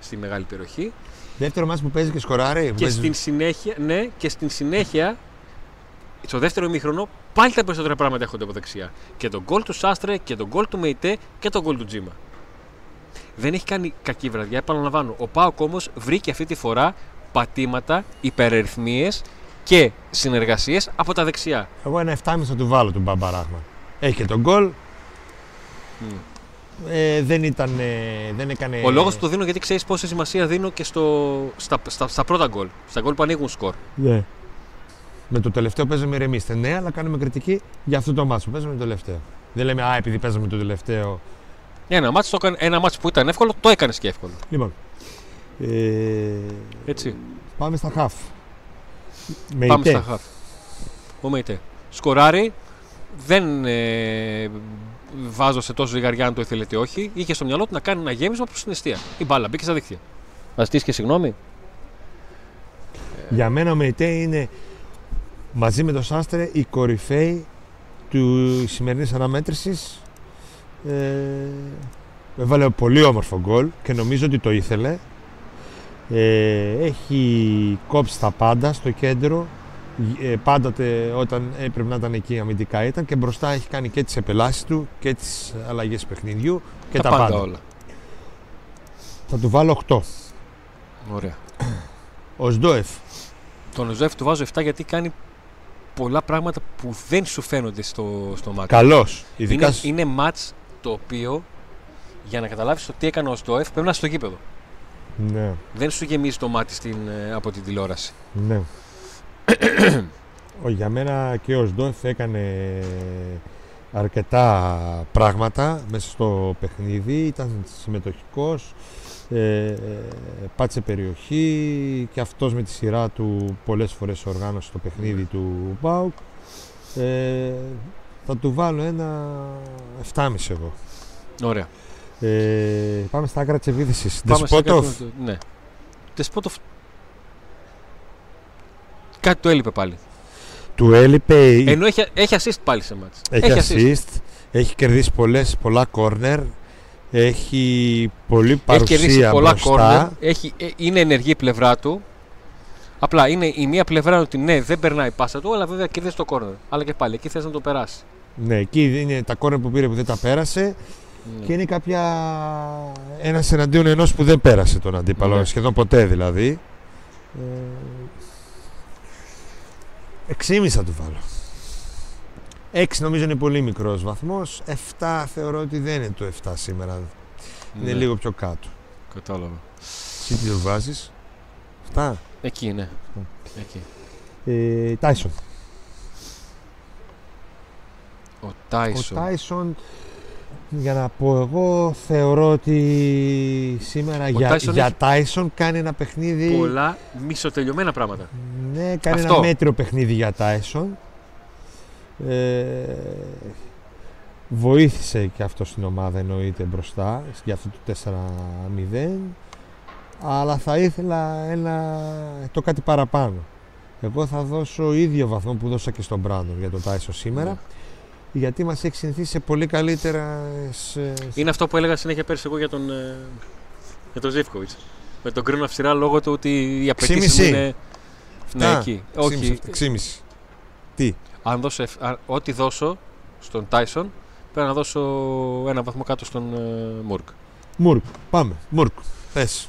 στη 0.00 0.16
μεγάλη 0.16 0.44
περιοχή. 0.44 0.92
Δεύτερο 1.38 1.66
μάτς 1.66 1.80
που 1.82 1.90
παίζει 1.90 2.10
και 2.10 2.18
σκοράρει. 2.18 2.68
που 2.68 2.74
Και 2.74 2.82
παίζει- 2.84 2.98
στην 2.98 3.14
συνέχεια, 3.14 3.74
ναι, 3.78 4.08
και 4.18 4.28
στην 4.28 4.50
συνέχεια, 4.50 5.16
στο 6.26 6.38
δεύτερο 6.38 6.66
ημίχρονο, 6.66 7.08
πάλι 7.34 7.52
τα 7.52 7.64
περισσότερα 7.64 7.96
πράγματα 7.96 8.22
έρχονται 8.22 8.44
από 8.44 8.52
δεξιά. 8.52 8.92
Και 9.16 9.28
τον 9.28 9.42
γκολ 9.44 9.62
του 9.62 9.72
Σάστρε 9.72 10.16
και 10.16 10.36
τον 10.36 10.46
γκολ 10.46 10.68
του 10.68 10.78
Μεϊτέ 10.78 11.16
και 11.38 11.48
τον 11.48 11.62
γκολ 11.62 11.76
του 11.76 11.84
Τζίμα. 11.84 12.10
Δεν 13.36 13.54
έχει 13.54 13.64
κάνει 13.64 13.94
κακή 14.02 14.28
βραδιά, 14.28 14.58
επαναλαμβάνω. 14.58 15.14
Ο 15.18 15.26
Πάοκ 15.26 15.60
όμως 15.60 15.88
βρήκε 15.94 16.30
αυτή 16.30 16.44
τη 16.44 16.54
φορά 16.54 16.94
πατήματα, 17.32 18.04
υπερερυθμίες 18.20 19.22
και 19.64 19.90
συνεργασίες 20.10 20.90
από 20.96 21.14
τα 21.14 21.24
δεξιά. 21.24 21.68
Εγώ 21.84 21.98
ένα 21.98 22.16
7,5 22.24 22.40
θα 22.44 22.54
του 22.56 22.66
βάλω 22.68 22.92
τον 22.92 23.02
Μπαμπαράχμα. 23.02 23.58
Έχει 24.00 24.14
και 24.14 24.24
τον 24.24 24.40
γκολ. 24.40 24.68
Ε, 26.88 27.22
δεν 27.22 27.42
ήταν. 27.42 27.78
ε, 27.78 28.32
δεν 28.36 28.50
έκανε. 28.50 28.82
Ο 28.84 28.90
λόγος 28.90 29.14
που 29.14 29.20
το 29.20 29.28
δίνω 29.28 29.44
γιατί 29.44 29.58
ξέρεις 29.58 29.84
πόση 29.84 30.06
σημασία 30.06 30.46
δίνω 30.46 30.70
και 30.70 30.84
στο, 30.84 31.38
στα, 31.56 31.78
στα, 31.88 32.08
στα 32.08 32.24
πρώτα 32.24 32.46
γκολ. 32.46 32.68
Στα 32.90 33.00
γκολ 33.00 33.14
που 33.14 33.22
ανοίγουν 33.22 33.48
σκορ. 33.48 33.74
Ναι. 33.94 34.24
Με 35.28 35.40
το 35.40 35.50
τελευταίο 35.50 35.86
παίζαμε 35.86 36.16
ηρεμήστε. 36.16 36.54
Ναι, 36.54 36.74
αλλά 36.74 36.90
κάνουμε 36.90 37.18
κριτική 37.18 37.60
για 37.84 37.98
αυτό 37.98 38.12
το 38.14 38.24
μάτσο 38.24 38.46
που 38.46 38.52
παίζαμε 38.52 38.72
το 38.72 38.78
τελευταίο. 38.80 39.20
Δεν 39.52 39.64
λέμε 39.64 39.82
Α, 39.82 39.96
επειδή 39.96 40.18
παίζαμε 40.18 40.46
το 40.46 40.58
τελευταίο. 40.58 41.20
Ένα 41.88 42.10
μάτς, 42.10 42.30
το 42.30 42.36
έκανε- 42.40 42.56
ένα 42.60 42.80
μάτς 42.80 42.98
που 42.98 43.08
ήταν 43.08 43.28
εύκολο, 43.28 43.52
το 43.60 43.68
έκανες 43.68 43.98
και 43.98 44.08
εύκολο. 44.08 44.32
Λοιπόν. 44.50 44.72
Ε, 45.60 46.32
Έτσι. 46.86 47.14
πάμε 47.58 47.76
στα 47.76 47.90
χαφ. 47.94 48.12
Με 49.56 49.66
Πάμε 49.66 49.80
ητέ. 49.80 49.90
στα 49.90 50.02
χαφ. 50.10 50.22
Ο 51.20 51.28
Μεϊτέ. 51.28 51.60
Σκοράρει. 51.90 52.52
Δεν 53.26 53.64
ε, 53.64 54.50
βάζω 55.30 55.60
σε 55.60 55.72
τόσο 55.72 55.92
ζυγαριά 55.94 56.26
αν 56.26 56.34
το 56.34 56.40
ήθελε 56.40 56.64
ή 56.70 56.76
όχι. 56.76 57.10
Είχε 57.14 57.34
στο 57.34 57.44
μυαλό 57.44 57.64
του 57.64 57.72
να 57.72 57.80
κάνει 57.80 58.00
ένα 58.00 58.10
γέμισμα 58.10 58.44
προς 58.44 58.62
την 58.62 58.72
αιστεία. 58.72 58.96
Η 59.18 59.24
μπάλα 59.24 59.48
μπήκε 59.48 59.64
στα 59.64 59.72
δίχτυα. 59.72 59.96
Να 60.56 60.64
ζητήσει 60.64 60.84
και 60.84 60.92
συγγνώμη. 60.92 61.34
Για 63.30 63.50
μένα 63.50 63.72
ο 63.72 63.74
Μεϊτέ 63.74 64.06
είναι 64.06 64.48
μαζί 65.58 65.82
με 65.82 65.92
τον 65.92 66.02
Σάστρε 66.02 66.50
η 66.52 66.64
κορυφαίοι 66.64 67.46
του 68.10 68.48
σημερινής 68.68 69.12
αναμέτρησης. 69.12 70.00
Ε, 70.88 70.92
έβαλε 72.38 72.68
πολύ 72.68 73.02
όμορφο 73.02 73.40
γκολ 73.40 73.68
και 73.82 73.92
νομίζω 73.92 74.26
ότι 74.26 74.38
το 74.38 74.50
ήθελε. 74.50 74.98
Ε, 76.10 76.84
έχει 76.84 77.78
κόψει 77.88 78.20
τα 78.20 78.30
πάντα 78.30 78.72
στο 78.72 78.90
κέντρο. 78.90 79.46
Ε, 80.22 80.34
πάντοτε 80.44 81.12
όταν 81.16 81.52
έπρεπε 81.58 81.88
να 81.88 81.94
ήταν 81.94 82.14
εκεί 82.14 82.38
αμυντικά 82.38 82.84
ήταν 82.84 83.04
και 83.04 83.16
μπροστά 83.16 83.50
έχει 83.50 83.68
κάνει 83.68 83.88
και 83.88 84.04
τις 84.04 84.16
επελάσεις 84.16 84.64
του 84.64 84.88
και 85.00 85.14
τις 85.14 85.54
αλλαγές 85.68 86.04
παιχνιδιού 86.04 86.62
και 86.92 87.00
τα, 87.00 87.10
πάντα. 87.10 87.38
όλα. 87.38 87.58
Θα 89.26 89.38
του 89.38 89.50
βάλω 89.50 89.80
8. 89.88 90.00
Ωραία. 91.12 91.36
Ο 92.36 92.50
Σντόεφ. 92.50 92.88
Τον 93.74 93.90
Ζωέφ 93.90 94.14
του 94.14 94.24
βάζω 94.24 94.44
7 94.54 94.62
γιατί 94.62 94.84
κάνει 94.84 95.12
πολλά 95.98 96.22
πράγματα 96.22 96.60
που 96.82 96.96
δεν 97.08 97.24
σου 97.26 97.42
φαίνονται 97.42 97.82
στο, 97.82 98.32
στο 98.36 98.52
μάτι. 98.52 98.68
Καλός. 98.68 99.24
Ειδικά 99.36 99.64
Είναι, 99.66 99.74
σ- 99.74 99.84
είναι 99.84 100.04
μάτς 100.04 100.52
το 100.80 100.90
οποίο 100.90 101.42
για 102.24 102.40
να 102.40 102.48
καταλάβεις 102.48 102.86
το 102.86 102.92
τι 102.98 103.06
έκανε 103.06 103.28
ο 103.28 103.36
Ζωέφ 103.44 103.70
πρέπει 103.70 103.84
να 103.84 103.90
είσαι 103.90 103.98
στο 103.98 104.06
γήπεδο. 104.06 104.36
Ναι, 105.32 105.52
Δεν 105.74 105.90
σου 105.90 106.04
γεμίζει 106.04 106.36
το 106.36 106.48
μάτι 106.48 106.74
στην, 106.74 106.96
ε, 107.08 107.32
από 107.34 107.50
την 107.50 107.62
τηλεόραση. 107.64 108.12
Ναι. 108.32 108.60
Ο, 110.62 110.68
για 110.68 110.88
μένα 110.88 111.36
και 111.42 111.56
ο 111.56 111.66
Σντόεφ 111.66 112.04
έκανε 112.04 112.74
αρκετά 113.92 115.06
πράγματα 115.12 115.80
μέσα 115.90 116.08
στο 116.10 116.56
παιχνίδι, 116.60 117.12
ήταν 117.26 117.64
συμμετοχικός, 117.82 118.74
ε, 119.30 119.74
πάτησε 120.56 120.80
περιοχή 120.80 122.08
και 122.12 122.20
αυτός 122.20 122.54
με 122.54 122.62
τη 122.62 122.70
σειρά 122.70 123.08
του 123.08 123.58
πολλές 123.64 123.92
φορές 123.92 124.26
οργάνωσε 124.26 124.72
το 124.72 124.78
παιχνίδι 124.78 125.24
του 125.24 125.78
ΠΑΟΚ. 125.80 126.12
Ε, 126.96 127.50
θα 128.26 128.36
του 128.36 128.54
βάλω 128.54 128.82
ένα 128.82 129.26
7,5 130.14 130.50
εγώ. 130.50 130.72
Ωραία. 131.42 131.68
Ε, 132.20 133.04
πάμε 133.10 133.26
στα 133.26 133.40
άκρα 133.40 133.58
της 133.58 133.66
επίθεσης. 133.66 134.22
Πάμε 134.26 134.46
σε 134.46 134.56
Δεσπότοφ. 134.56 134.86
κάτι- 134.98 135.12
Ναι. 135.24 135.38
Δεσπότοφ. 136.16 136.54
Κάτι 139.20 139.40
του 139.40 139.48
έλειπε 139.48 139.70
πάλι. 139.70 139.94
Του 140.74 140.92
έλειπε, 140.94 141.48
Ενώ 141.66 141.86
έχει, 141.86 142.04
έχει 142.14 142.36
assist 142.38 142.56
πάλι 142.64 142.82
σε 142.82 142.94
μάτς. 142.94 143.20
έχει 143.30 143.52
assist, 143.74 144.20
έχει 144.52 144.74
κερδίσει 144.74 145.12
πολλές, 145.12 145.56
πολλά 145.62 145.86
corner, 145.92 146.40
έχει 147.10 148.10
πολλή 148.28 148.50
Έχει 148.52 148.60
παρουσία 148.64 148.96
κερδίσει 148.96 149.28
πολλά 149.30 149.50
μπροστά. 149.50 150.08
corner. 150.08 150.12
Έχει, 150.20 150.52
ε, 150.56 150.66
είναι 150.76 151.00
ενεργή 151.00 151.30
η 151.30 151.34
πλευρά 151.34 151.76
του. 151.78 152.02
Απλά 152.98 153.28
είναι 153.28 153.52
η 153.54 153.66
μία 153.66 153.84
πλευρά 153.84 154.20
ότι 154.20 154.38
ναι, 154.38 154.62
δεν 154.62 154.78
περνάει 154.78 155.08
η 155.08 155.12
πάσα 155.16 155.40
του, 155.40 155.54
αλλά 155.54 155.66
βέβαια 155.66 155.86
κερδίζει 155.86 156.14
το 156.14 156.24
corner. 156.28 156.54
Αλλά 156.68 156.84
και 156.84 156.94
πάλι 156.94 157.14
εκεί 157.14 157.28
θες 157.28 157.44
να 157.44 157.50
το 157.50 157.60
περάσει. 157.60 157.96
Ναι, 158.34 158.56
εκεί 158.56 159.00
είναι 159.00 159.22
τα 159.22 159.34
corner 159.38 159.60
που 159.62 159.70
πήρε 159.70 159.88
που 159.88 159.94
δεν 159.94 160.04
τα 160.04 160.16
πέρασε 160.16 160.74
Ναι. 161.40 161.46
και 161.46 161.52
είναι 161.52 161.64
κάποια 161.64 162.02
ένας 163.20 163.52
εναντίον 163.52 163.86
ενός 163.86 164.14
που 164.14 164.24
δεν 164.24 164.40
πέρασε 164.40 164.78
τον 164.78 164.94
αντίπαλο, 164.96 165.36
Ναι. 165.36 165.44
σχεδόν 165.44 165.72
ποτέ 165.72 166.04
δηλαδή. 166.06 166.58
Ε, 170.28 170.32
6,5 170.32 170.68
θα 170.68 170.84
του 170.84 170.94
βάλω. 171.02 171.18
6 172.72 172.84
νομίζω 172.98 173.24
είναι 173.24 173.34
πολύ 173.34 173.60
μικρός 173.60 174.02
βαθμός. 174.02 174.62
7 174.98 175.24
θεωρώ 175.34 175.60
ότι 175.60 175.78
δεν 175.78 175.94
είναι 175.94 176.14
το 176.16 176.24
7 176.44 176.52
σήμερα. 176.54 177.00
Είναι 177.80 177.92
Ναι, 177.92 177.98
λίγο 177.98 178.16
πιο 178.16 178.32
κάτω. 178.32 178.68
Κατάλαβα. 179.14 179.60
Εσύ 179.80 180.34
τι 180.34 180.48
το 180.50 180.58
βάζεις; 180.58 181.12
7. 181.94 182.12
Εκεί, 182.42 182.72
ναι. 182.72 182.88
Εκεί. 183.58 183.80
Ε, 184.44 184.94
Tyson. 185.00 185.30
Ο 188.40 188.46
Ο 188.46 188.52
Τάισον. 188.68 189.18
Tyson, 189.18 189.66
για 190.70 190.94
να 190.94 191.08
πω 191.08 191.36
εγώ, 191.36 191.94
θεωρώ 192.06 192.50
ότι 192.50 193.78
σήμερα 193.80 194.28
για, 194.28 194.54
Tyson 194.54 194.72
για 194.72 194.90
Tyson 195.00 195.46
κάνει 195.54 195.78
ένα 195.78 195.92
παιχνίδι... 195.92 196.56
Πολλά 196.56 196.96
μισοτελειωμένα 197.26 197.92
πράγματα. 197.92 198.28
Ναι, 198.74 198.96
κάνει 198.96 199.20
Αυτό. 199.20 199.34
ένα 199.34 199.42
μέτριο 199.42 199.72
παιχνίδι 199.72 200.12
για 200.12 200.32
Tyson. 200.38 200.86
Ε, 202.28 202.94
βοήθησε 204.48 205.26
και 205.26 205.42
αυτό 205.42 205.64
στην 205.64 205.84
ομάδα 205.84 206.18
εννοείται 206.18 206.62
μπροστά 206.62 207.22
για 207.44 207.54
αυτό 207.54 207.68
το 207.86 207.94
4-0 208.04 209.08
αλλά 210.22 210.56
θα 210.56 210.78
ήθελα 210.78 211.44
ένα, 211.44 212.00
το 212.52 212.62
κάτι 212.62 212.80
παραπάνω. 212.80 213.34
Εγώ 214.00 214.26
θα 214.26 214.42
δώσω 214.42 214.92
ίδιο 214.92 215.26
βαθμό 215.26 215.54
που 215.54 215.68
δώσα 215.68 215.90
και 215.90 216.02
στον 216.02 216.18
Μπράντον 216.18 216.56
για 216.58 216.70
τον 216.70 216.82
Tyson 216.84 217.08
σήμερα 217.10 217.50
Ναι. 217.50 217.56
γιατί 218.32 218.64
μας 218.64 218.84
έχει 218.84 218.96
συνηθίσει 218.96 219.30
σε 219.30 219.40
πολύ 219.40 219.66
καλύτερα 219.66 220.40
σε, 220.70 221.12
Είναι 221.34 221.50
αυτό 221.50 221.66
που 221.68 221.76
έλεγα 221.76 221.96
συνέχεια 221.96 222.24
πέρσι 222.24 222.42
εγώ 222.46 222.58
για 222.58 222.68
τον, 222.68 222.90
ε, 222.90 223.16
για 224.12 224.20
τον 224.20 224.30
Ζήφκοβιτς. 224.30 224.76
Με 225.24 225.30
τον 225.30 225.44
κρίνω 225.44 225.64
αυστηρά 225.64 225.94
λόγω 225.94 226.20
του 226.20 226.32
ότι 226.32 226.84
οι 226.84 226.90
απαιτήσεις 226.90 227.38
6,5. 227.38 227.48
είναι. 227.48 227.60
Ναι, 227.60 227.74
Φτά. 228.46 228.78
εκεί. 228.78 229.02
6,5, 229.14 229.22
Όχι. 229.24 229.58
6,5. 229.72 230.22
Τι, 230.94 231.14
Αν 231.42 231.60
δώσω, 231.60 231.82
εφ- 231.82 232.02
αν- 232.02 232.18
ό,τι 232.26 232.52
δώσω 232.52 232.98
στον 233.40 233.68
Τάισον, 233.68 234.12
πρέπει 234.52 234.66
να 234.68 234.72
δώσω 234.74 235.00
ένα 235.68 235.82
βαθμό 235.82 236.02
κάτω 236.02 236.24
στον 236.24 236.54
ε, 236.54 237.02
Μουρκ. 237.02 237.28
Μουρκ, 237.76 238.04
πάμε, 238.30 238.54
Μουρκ, 238.68 238.92
πες. 239.32 239.68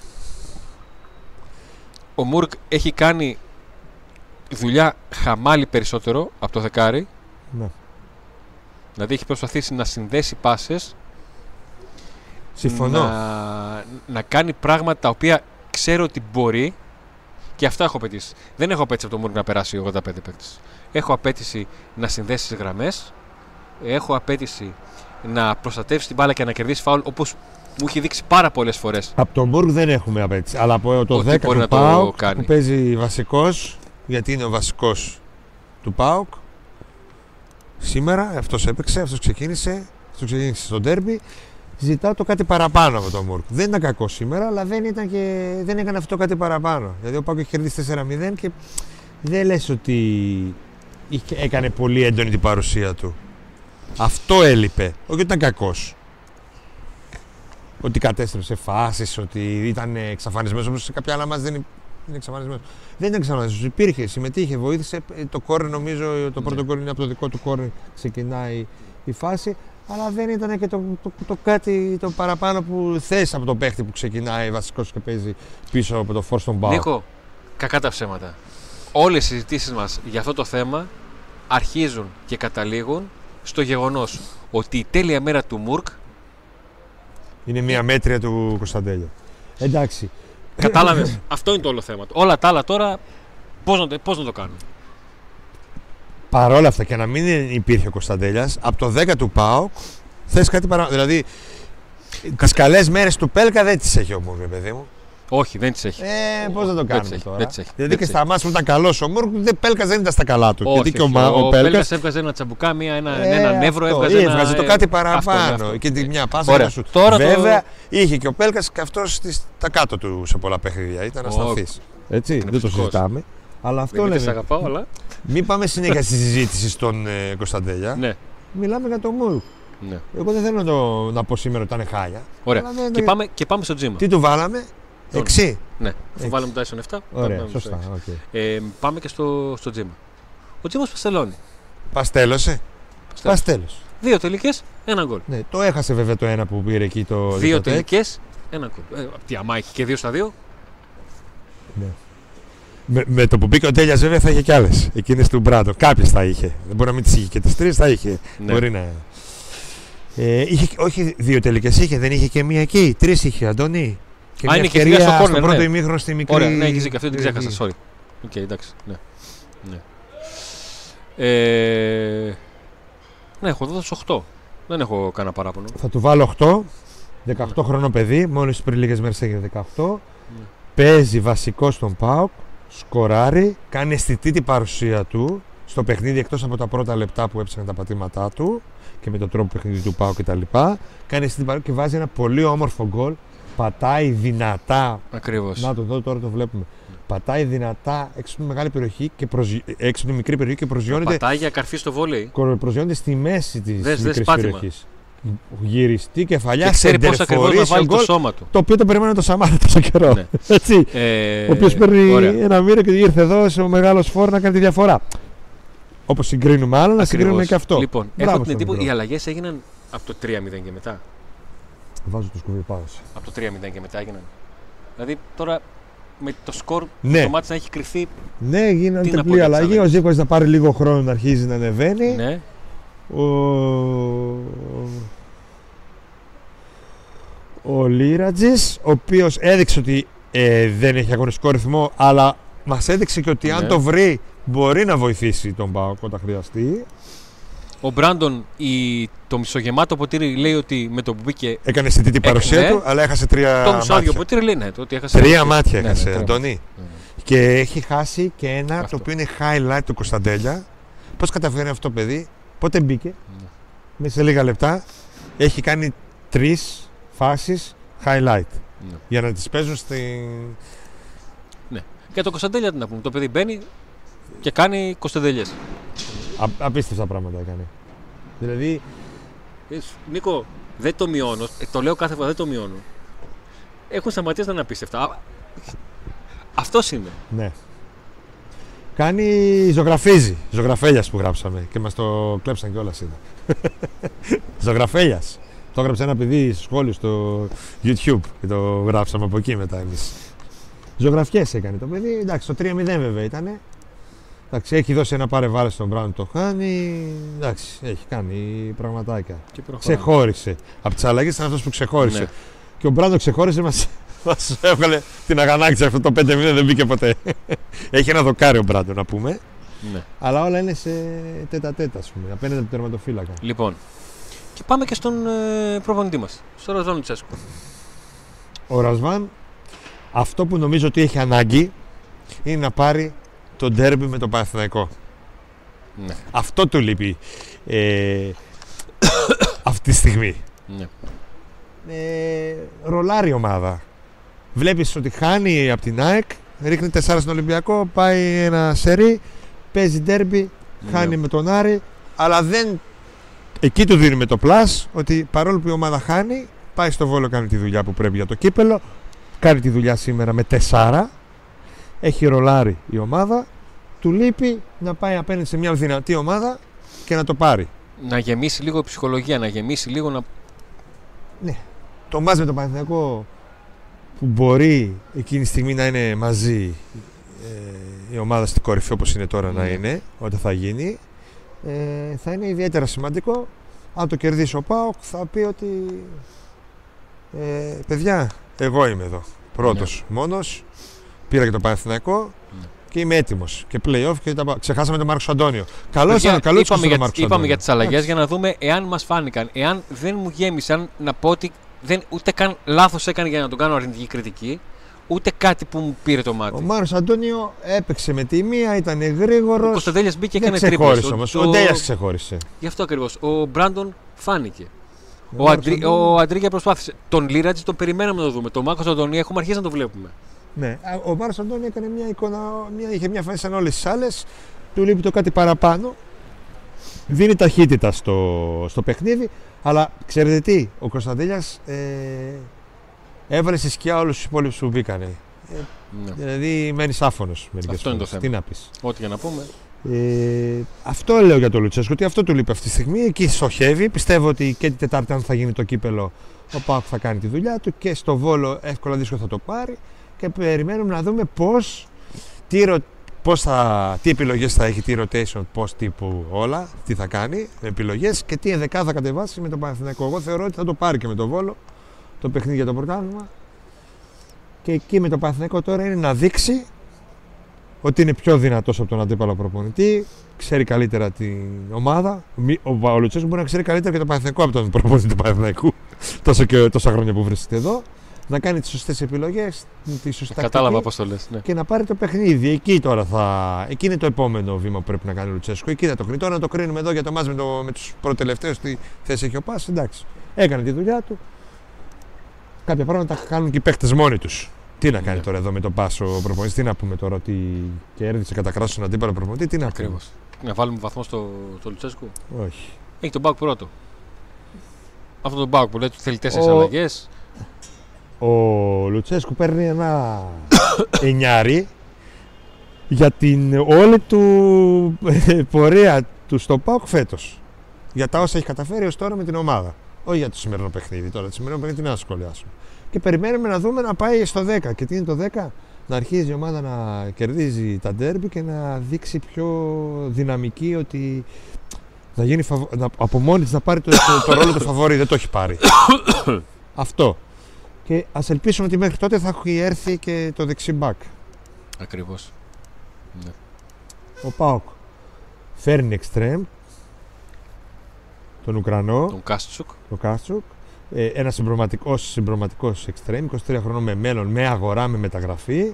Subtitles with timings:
[2.16, 3.38] Ο Μουρκ έχει κάνει
[4.52, 7.08] δουλειά χαμάλι περισσότερο από το δεκάρι.
[7.52, 7.70] Ναι.
[8.94, 10.96] Δηλαδή έχει προσπαθήσει να συνδέσει πάσες
[12.54, 13.04] Συμφωνώ.
[13.04, 16.74] να, να κάνει πράγματα τα οποία ξέρω ότι μπορεί
[17.56, 18.34] και αυτά έχω απαιτήσει.
[18.56, 20.60] Δεν έχω απέτηση από το Μούρκ να περάσει 85 παίκτες.
[20.92, 23.14] Έχω απέτηση να συνδέσει τις γραμμές.
[23.84, 24.74] Έχω απέτηση
[25.34, 27.34] να προστατεύσει την μπάλα και να κερδίσει φάουλ όπως
[27.80, 29.14] μου έχει δείξει πάρα πολλές φορές.
[29.16, 30.58] Από τον Μπουργκ δεν έχουμε απέτηση.
[30.58, 32.40] Αλλά από το Ότι 10 μπορεί του να το ΠΑΟΚ κάνει.
[32.40, 35.20] που παίζει βασικός, γιατί είναι ο βασικός
[35.84, 36.28] του ΠΑΟΚ.
[37.78, 41.20] Σήμερα αυτός έπαιξε, αυτός ξεκίνησε, αυτός ξεκίνησε στο ντέρμπι.
[41.80, 43.44] Ζητάω το κάτι παραπάνω από τον Μουρκ.
[43.50, 46.96] Δεν ήταν κακό σήμερα, αλλά δεν, ήταν και, δεν έκανε αυτό κάτι παραπάνω.
[47.00, 47.86] Δηλαδή ο ΠΑΟΚ έχει κερδίσει
[48.32, 48.50] 4-0 και
[49.22, 50.54] δεν λες ότι είχε-
[51.36, 53.16] έκανε πολύ έντονη την παρουσία του.
[53.98, 54.84] Αυτό έλειπε.
[54.84, 55.96] Όχι ότι ήταν κακός
[57.82, 60.68] ότι κατέστρεψε φάσεις, ότι ήταν εξαφανισμένος.
[60.68, 61.66] Όπω σε κάποια άλλα μα δεν είναι
[62.14, 62.62] εξαφανισμένος.
[62.98, 63.66] Δεν ήταν εξαφανισμένο.
[63.66, 65.00] Υπήρχε, συμμετείχε, βοήθησε.
[65.16, 67.68] Ε, Το κόρνερ, νομίζω, το πρώτο κόρνερ είναι από το δικό του κόρνερ.
[67.96, 68.68] Ξεκινάει
[69.06, 69.56] η φάση.
[69.88, 73.84] Αλλά δεν ήταν και το, το, το κάτι το παραπάνω που θες από τον παίχτη
[73.84, 75.36] που ξεκινάει βασικός και παίζει
[75.72, 76.72] πίσω από το φόρ στον Πάο.
[76.72, 77.04] Νίκο,
[77.58, 78.36] κακά τα ψέματα.
[78.92, 80.88] Όλες οι συζητήσεις μας για αυτό το θέμα
[81.52, 83.10] αρχίζουν και καταλήγουν
[83.44, 84.20] στο γεγονός
[84.52, 85.88] ότι η τέλεια μέρα του Μουρκ
[87.46, 89.08] Είναι μια μέτρια του Κωνσταντέλια.
[89.58, 90.10] Εντάξει.
[90.56, 91.20] Κατάλαβες.
[91.28, 92.06] Αυτό είναι το όλο θέμα.
[92.12, 92.98] Όλα τα άλλα τώρα
[93.64, 94.56] πώς να, το- πώς να το κάνουν;
[96.30, 99.72] Παρόλα αυτά και να μην υπήρχε ο Κωνσταντέλιας, από το 10 του ΠΑΟΚ
[100.26, 100.96] θες κάτι παραπάνω.
[100.96, 101.24] Δηλαδή,
[102.38, 104.88] τις καλές μέρες του Πέλκα δεν τις έχει ο Μουρκ, παιδί μου.
[105.30, 106.02] Όχι, δεν τις έχει.
[106.02, 108.12] Ε, πώς να το Δεν κάνουμε τις έχει, τώρα; δεν τις έχει, Δηλαδή δεν και
[108.12, 110.64] τις στα μάτια που ήταν καλός ο Μουρκ, δεν Πέλκας δεν ήταν στα καλά του.
[110.68, 111.14] Όχι, Γιατί και ο, όχι.
[111.14, 111.62] Μα- ο, ο Πέλκας.
[111.62, 114.32] Πέλκας έβγαζε ένα τσαμπουκά, μία, ένα, Ε, ένα νεύρο, αυτό, έβγαζε ένα.
[114.32, 115.78] έβγαζε το ε, κάτι αυτό, παραπάνω ναι, αυτό.
[115.78, 116.62] και τη μια πάσα Ωραία.
[116.64, 116.88] ένα σουτ.
[116.92, 119.20] Τώρα το- Βέβαια είχε και ο Πέλκας και αυτός
[119.60, 121.04] τα κάτω του σε πολλά παιχνίδια.
[121.06, 121.80] Ήταν Ο- ασταθής.
[122.10, 122.86] Έτσι, είναι δεν το φυσικός.
[122.92, 123.24] συζητάμε.
[123.62, 124.32] Αλλά αυτό Δεν σε λέμε.
[124.32, 124.88] αγαπάω, αλλά.
[125.22, 127.96] Μην πάμε συνέχεια στη συζήτηση στον ε, Κωνσταντέλια.
[128.00, 128.14] ναι,
[128.52, 129.42] Μιλάμε για το Μουρκ.
[129.90, 130.00] ναι.
[130.18, 132.22] Εγώ δεν θέλω να, το, να πω σήμερα ότι ήταν χάλια.
[132.44, 132.62] Ωραία.
[132.66, 133.96] Αλλά δεν- Και πάμε, και πάμε στο τζίμα.
[133.96, 134.68] Τι του βάλαμε, Τον.
[135.14, 135.56] 6.
[135.80, 136.28] Ναι, αφού Έξι.
[136.30, 136.98] βάλουμε το Tyson 7.
[137.12, 137.80] Ωραία, πάμε στο σωστά.
[137.96, 138.12] έξι.
[138.12, 138.16] οκ.
[138.32, 139.90] Ε, πάμε και στο, στο τζίμα.
[140.62, 141.34] Ο τζίμας Παστελώνει.
[141.94, 142.62] Παστέλωσε.
[143.24, 143.66] Παστέλο.
[144.02, 145.20] Δύο τελικές, ένα γκολ.
[145.26, 147.30] Ναι, το έχασε βέβαια το ένα που πήρε εκεί το.
[147.30, 147.64] Δύο δικοτέκ.
[147.64, 149.04] τελικές, ένα γκολ.
[149.04, 150.34] Ε, τι αμά έχει και δύο στα δύο.
[152.86, 154.90] Με, με το που μπήκε ο Τέλεια βέβαια θα είχε κι άλλες.
[154.94, 155.74] Εκείνες του Μπράντο.
[155.78, 156.52] Κάποιες θα είχε.
[156.68, 158.20] Δεν μπορεί να μην τις είχε και τις τρεις, θα είχε.
[158.46, 158.54] Ναι.
[158.54, 158.86] Μπορεί να.
[160.16, 162.96] Ε, είχε, όχι δύο τελικές είχε, δεν είχε και μία εκεί.
[163.00, 164.00] Τρεις είχε, Αντώνη.
[164.40, 165.64] Και Α, μια είναι και ευκαιρία τρία στο στο corner, πρώτο ναι.
[165.64, 166.36] ημίχρονο στη μικρή.
[166.36, 166.98] Ωραία, ναι, έχεις δίκιο.
[166.98, 167.48] Αυτό την περιοχή.
[167.48, 167.66] ξέχασα.
[167.66, 167.76] Sorry.
[168.26, 168.74] Οκ, εντάξει.
[168.86, 168.96] Ναι.
[169.70, 169.80] ναι.
[171.26, 172.38] Ε,
[173.40, 174.20] Ναι, έχω δώσει 8.
[174.68, 175.68] Δεν έχω κανένα παράπονο.
[175.76, 176.60] Θα του βάλω 8.
[177.38, 179.96] 18 χρονών παιδί, μόλις πριν λίγες μέρες έγινε 18.
[180.76, 182.32] Παίζει βασικό στον ΠΑΟΚ,
[182.70, 187.66] σκοράρει, κάνει αισθητή την παρουσία του στο παιχνίδι εκτός από τα πρώτα λεπτά που έψαχνε
[187.66, 188.62] τα πατήματά του
[189.02, 190.42] και με τον τρόπο παιχνίδι του ΠΑΟΚ κτλ.
[191.08, 193.14] Κάνει αισθητή παρουσία και βάζει ένα πολύ όμορφο γκολ.
[193.64, 195.00] Πατάει δυνατά.
[195.12, 195.62] Ακριβώς.
[195.62, 196.64] Να το δω, τώρα το βλέπουμε.
[197.08, 199.64] Πατάει δυνατά έξω από τη μεγάλη περιοχή και προσγει...
[199.78, 202.32] έξω από τη μικρή περιοχή και προσγειώνεται, Πατάει για καρφί στο βόλεϊ.
[202.60, 204.46] προσγειώνεται στη μέση της Δες, δες μικρής πάτημα.
[204.52, 204.88] περιοχής.
[205.62, 208.48] Γυριστή κεφαλιά, Και ξέρει πώ ακριβώς να σεντερφορή, βάλει το γκολ, σώμα του.
[208.52, 210.14] το οποίο το περιμένει το Σαμάρα τόσο καιρό.
[210.14, 210.26] Ναι.
[210.48, 210.86] Έτσι.
[210.94, 212.32] Ε, ο οποίος παίρνει ωραία.
[212.40, 215.00] ένα μοίρα και ήρθε εδώ σε ο μεγάλο φόρο να κάνει τη διαφορά.
[216.06, 217.08] Όπως συγκρίνουμε άλλο, να Ακριβώς.
[217.08, 217.78] συγκρίνουμε και αυτό.
[217.78, 218.92] Λοιπόν, Μπράβο έχω την στον εντύπωση μικρό.
[218.94, 219.62] οι αλλαγές έγιναν
[219.92, 220.28] από το 3-0
[220.66, 221.02] και μετά.
[222.10, 222.82] Βάζω το σκουβί πάνω.
[222.88, 223.00] σε.
[223.14, 224.22] Από το 3-0 και μετά έγιναν.
[224.96, 225.60] Δηλαδή τώρα
[226.20, 227.24] με το σκορ Ναι.
[227.24, 228.08] το μάτι να έχει κρυφθεί.
[228.40, 229.72] Ναι, γίνανε Τι να πω τριπλή για τις αλλαγή.
[229.72, 229.92] Ο αλλαγές.
[229.92, 232.16] Ζήκο να πάρει λίγο χρόνο να αρχίζει να ανεβαίνει.
[232.16, 232.40] Ναι.
[233.22, 233.24] Ο...
[237.64, 243.30] ο Λίρατζης, ο οποίος έδειξε ότι ε, δεν έχει αγωνιστικό ρυθμό, αλλά μας έδειξε και
[243.30, 243.68] ότι αν Ναι.
[243.68, 246.86] το βρει μπορεί να βοηθήσει τον Πάοκ όταν χρειαστεί.
[247.82, 251.60] Ο Μπράντον, η, το μισογεμάτο ποτήρι λέει ότι με το που μπήκε.
[251.64, 252.70] Έκανε αισθητή την παρουσία ναι.
[252.70, 254.14] του, αλλά έχασε τρία Το μισοάδιο μάτια.
[254.14, 255.20] ποτήρι λέει ναι, το ότι έχασε.
[255.20, 256.62] Τρία μάτια Ναι, έχασε, ναι, τρία Αντώνη.
[256.78, 256.84] Ναι.
[257.24, 258.90] Και έχει χάσει και ένα Αυτό.
[258.90, 260.66] το οποίο είναι highlight του Κωνσταντέλια.
[261.18, 262.28] Πώς καταφέρει αυτό το παιδί,
[262.60, 263.46] πότε μπήκε, Ναι.
[263.98, 264.84] μέσα σε λίγα λεπτά,
[265.38, 265.94] έχει κάνει
[266.30, 268.44] τρεις φάσεις highlight.
[268.90, 268.96] Ναι.
[269.08, 269.96] για να τις παίζουν στην...
[272.14, 273.02] Και το Κωνσταντέλια τι να πούμε.
[273.02, 273.60] Το παιδί μπαίνει
[274.40, 275.44] και κάνει κοστεντελιέ.
[276.40, 277.66] Α, απίστευτα πράγματα έκανε.
[278.40, 278.82] Δηλαδή,
[280.12, 280.46] Νίκο,
[280.78, 281.44] δεν το μειώνω.
[281.44, 282.76] Ε, το λέω κάθε φορά, δεν το μειώνω.
[283.90, 285.20] Έχουν σταματήσει να είναι απίστευτα.
[286.56, 287.10] Αυτός είναι.
[287.30, 287.52] ναι.
[288.96, 290.38] Κάνει, ζωγραφίζει.
[290.52, 293.14] Ζωγραφέλιας που γράψαμε και μας το κλέψαν κιόλας είδα.
[294.66, 295.40] ζωγραφέλιας.
[295.74, 297.42] Το έγραψε ένα παιδί στο σχόλιο στο
[297.84, 300.12] YouTube και το γράψαμε από εκεί μετά εμείς.
[300.98, 302.20] Ζωγραφιές έκανε το παιδί.
[302.20, 303.60] Εντάξει, το 3-0 βέβαια ήταν.
[304.52, 307.04] Εντάξει, έχει δώσει ένα πάρε βάλε στον Μπράουν το χάνει.
[307.38, 308.36] Εντάξει, έχει κάνει
[308.78, 309.36] πραγματάκια.
[309.52, 309.96] Και προχωράμε.
[309.96, 310.56] Ξεχώρισε.
[310.82, 312.20] Από τις αλλαγές ήταν αυτός που ξεχώρισε.
[312.20, 312.28] Ναι.
[312.78, 313.72] Και ο Μπράντο ξεχώρισε, μα
[314.26, 315.86] μας έβγαλε την αγανάκτηση.
[315.86, 317.16] Αυτό το 5-0 δεν μπήκε ποτέ.
[317.90, 319.40] Έχει ένα δοκάρι ο Μπράντο να πούμε.
[319.94, 320.04] Ναι.
[320.20, 320.90] Αλλά όλα είναι σε
[321.50, 323.34] τέτα τέτα, ας πούμε, απέναντι από τον τερματοφύλακα.
[323.42, 323.76] Λοιπόν.
[324.54, 327.36] Και πάμε και στον ε, προπονητή μας, στον Ροζόν Τσέσκο.
[328.68, 329.30] Ο Ρασβάν,
[330.12, 331.72] αυτό που νομίζω ότι έχει ανάγκη
[332.44, 333.14] είναι να πάρει
[333.60, 334.90] το ντέρμπι με το Παναθηναϊκό.
[336.08, 336.16] Ναι.
[336.32, 337.18] Αυτό του λείπει
[337.68, 338.30] ε,
[339.64, 340.36] αυτή τη στιγμή.
[340.78, 340.88] ναι.
[341.96, 343.82] ε, ρολάρει η ομάδα.
[344.54, 346.26] Βλέπεις ότι χάνει από την ΑΕΚ,
[346.64, 349.22] ρίχνει 4 στον Ολυμπιακό, πάει ένα σερί,
[349.72, 350.50] παίζει ντέρμπι,
[350.92, 351.18] χάνει Ναι.
[351.22, 351.82] με τον Άρη,
[352.16, 352.82] αλλά δεν.
[353.60, 357.48] Εκεί του δίνουμε το πλάς ότι παρόλο που η ομάδα χάνει, πάει στο βόλο, κάνει
[357.48, 358.82] τη δουλειά που πρέπει για το κύπελο,
[359.40, 361.04] κάνει τη δουλειά σήμερα με 4,
[362.02, 363.48] έχει ρολάρει η ομάδα,
[364.00, 366.60] του λείπει να πάει απέναντι σε μια δυνατή ομάδα
[367.06, 367.68] και να το πάρει.
[368.10, 370.22] Να γεμίσει λίγο η ψυχολογία, να γεμίσει λίγο να.
[372.10, 373.26] το μάτς με τον Παναθηναϊκό
[374.20, 376.76] που μπορεί εκείνη τη στιγμή να είναι μαζί
[377.44, 379.70] ε, η ομάδα στην κορυφή όπως είναι τώρα να Ναι.
[379.70, 380.98] είναι όταν θα γίνει
[381.68, 383.48] ε, θα είναι ιδιαίτερα σημαντικό
[383.96, 385.68] αν το κερδίσει ο ΠΑΟΚ θα πει ότι
[387.40, 389.24] ε, παιδιά εγώ είμαι εδώ
[389.56, 390.64] πρώτος μόνος
[391.30, 392.68] πήρα και το Παναθηναϊκό Ναι.
[392.90, 394.44] και είμαι έτοιμος και play-off και τα...
[394.46, 397.48] πα- ξεχάσαμε τον Μάρκος Αντώνιο καλό Παιδιά, ήταν καλό είπαμε, τον για, Μάρκος είπαμε Αντώνιο.
[397.48, 398.12] για τις αλλαγές Εντάξει.
[398.12, 399.50] για να δούμε εάν μας φάνηκαν.
[399.54, 403.58] Εάν δεν μου γέμισαν να πω ότι δεν, ούτε καν λάθος έκανε για να τον
[403.58, 404.60] κάνω αρνητική κριτική,
[405.08, 406.56] ούτε κάτι που μου πήρε το μάτι.
[406.56, 410.68] ο Μάρκος Αντώνιο έπαιξε με τη μία, ήταν γρήγορος Ο Κωνσταντέλιας μπήκε και Δεν έκανε
[410.70, 410.90] τρίπλες.
[411.00, 411.36] ξεχώρισε όμως.
[411.36, 412.38] Ο Ντέιας ξεχώρισε.
[412.60, 413.18] Γι' αυτό ακριβώς.
[413.20, 414.66] Ο Μπράντον φάνηκε.
[415.38, 416.94] Ο, Μάρκος Αντρί, Αντώνιο- ο Αντρίγια προσπάθησε.
[417.10, 418.50] Τον Λίρατζη τον περιμέναμε να το δούμε.
[418.50, 420.10] Τον Μάκο Αντωνία έχουμε αρχίσει να το βλέπουμε.
[420.60, 422.40] Ναι, Α, ο Μάρος Αντώνη έκανε μια εικόνα,
[422.78, 424.26] μια, είχε μια φάση σαν όλες τις άλλες.
[424.76, 425.96] Του λείπει το κάτι παραπάνω.
[427.08, 429.30] Δίνει ταχύτητα στο, στο παιχνίδι.
[429.64, 431.76] Αλλά ξέρετε τι, ο Κωνσταντέλια ε,
[433.30, 435.10] έβαλε στη σκιά όλους τους υπόλοιπους που μπήκανε.
[436.06, 436.12] Ναι.
[436.12, 438.22] Δηλαδή μένει άφωνος μερικές Αυτό είναι το φορές.
[438.22, 438.22] θέμα.
[438.22, 438.70] Τι να πεις.
[438.82, 439.46] Ό,τι για να πούμε.
[439.92, 443.00] Ε, αυτό λέω για τον Λουτσέσκο, ότι αυτό του λείπει αυτή τη στιγμή.
[443.00, 443.90] Εκεί στοχεύει.
[443.90, 446.12] Πιστεύω ότι και την Τετάρτη, αν θα γίνει το κύπελο,
[446.54, 449.78] ο Πάοκ θα κάνει τη δουλειά του και στο Βόλο εύκολα δύσκολα θα το πάρει.
[450.18, 451.88] Και περιμένουμε να δούμε πώς,
[452.48, 452.84] τι, ρο-
[453.22, 457.68] πώς θα, τι επιλογές θα έχει, τι rotation, πώς τύπου όλα, τι θα κάνει με
[457.68, 460.06] επιλογές και τι ενδεκά θα κατεβάσει με τον Παναθηναϊκό.
[460.06, 461.56] Εγώ θεωρώ ότι θα το πάρει και με τον Βόλο
[462.22, 463.28] το παιχνίδι για το πρωτάθλημα.
[464.64, 466.66] Και εκεί με τον Παναθηναϊκό τώρα είναι να δείξει
[467.82, 470.06] ότι είναι πιο δυνατός από τον αντίπαλο προπονητή,
[470.38, 472.24] ξέρει καλύτερα την ομάδα.
[472.36, 475.16] Μη- Ο, ο Λουτσέσκου μπορεί να ξέρει καλύτερα και το Παναθηναϊκό από τον προπονητή του
[475.16, 475.74] Παναθηναϊκού
[476.22, 477.82] τόσο και τόσα χρόνια που βρίσκεται εδώ.
[478.28, 479.64] Να κάνει τις σωστές επιλογές,
[480.04, 481.28] τη σωστή Κατάλαβα τακτική πώς το λες.
[481.32, 481.40] Ναι.
[481.40, 482.50] και να πάρει το παιχνίδι.
[482.50, 483.66] Εκεί τώρα θα.
[483.70, 485.70] Εκεί είναι το επόμενο βήμα που πρέπει να κάνει ο Λουτσέσκου.
[485.70, 486.18] Εκεί θα το κρίνει.
[486.18, 489.26] Τώρα να το κρίνουμε εδώ για το μάτς με, το, με τους προτελευταίους, τι θέση
[489.26, 490.06] έχει ο Πας, εντάξει.
[490.36, 491.20] Έκανε τη δουλειά του.
[492.66, 494.50] Κάποια πράγματα τα κάνουν και οι παίχτε μόνοι τους.
[494.80, 495.24] Τι να κάνει Ναι.
[495.24, 497.64] τώρα εδώ με τον Πάσο ο προπονητής, τι να πούμε τώρα ότι
[497.96, 499.88] κέρδισε κατά κράτο τον αντίπαλο προπονητή, τι να πούμε.
[499.88, 499.98] Ακριβώ.
[500.44, 502.10] Να βάλουμε βαθμό στο, στο Λουτσέσκου;
[502.46, 502.70] Όχι.
[503.02, 503.70] Έχει τον Μπάουκ πρώτο.
[505.22, 507.10] Αυτό τον Μπάουκ που λέει ότι θέλει τέσσερις Ο- αλλαγές.
[508.20, 508.28] Ο
[508.90, 510.22] Λουτσέσκου παίρνει ένα
[511.02, 511.68] εννιάρι
[512.88, 514.20] για την όλη του
[515.28, 517.42] ε, πορεία του στο ΠΑΟΚ φέτος.
[517.94, 519.76] Για τα όσα έχει καταφέρει ως τώρα με την ομάδα.
[520.04, 521.26] Όχι για το σημερινό παιχνίδι τώρα.
[521.26, 522.52] Το σημερινό παιχνίδι τι να σχολιάσουμε.
[522.92, 524.74] Και περιμένουμε να δούμε να πάει στο 10.
[524.76, 525.48] Και τι είναι το 10?
[525.88, 529.46] Να αρχίζει η ομάδα να κερδίζει τα ντέρμπι και να δείξει πιο
[530.08, 531.26] δυναμική ότι
[532.20, 534.96] να γίνει φαβο- να, από μόνη της να πάρει το, το, το ρόλο του φαβόρη.
[534.96, 535.58] Δεν το έχει πάρει.
[536.76, 537.18] Αυτό.
[537.84, 540.96] Και ας ελπίσουμε ότι μέχρι τότε θα έχει έρθει και το δεξί μπακ.
[541.80, 542.32] Ακριβώς.
[543.24, 543.32] Ναι.
[544.24, 544.64] Ο Πάοκ
[545.56, 546.44] φέρνει εξτρέμ
[548.46, 549.70] τον Ουκρανό, Τον Κάστσουκ.
[549.90, 550.44] τον Κάστσουκ.
[550.96, 555.74] Ε, ένα συμπροματικό συμπροματικός εξτρέμ, 23 χρονών με μέλλον, με αγορά, με μεταγραφή.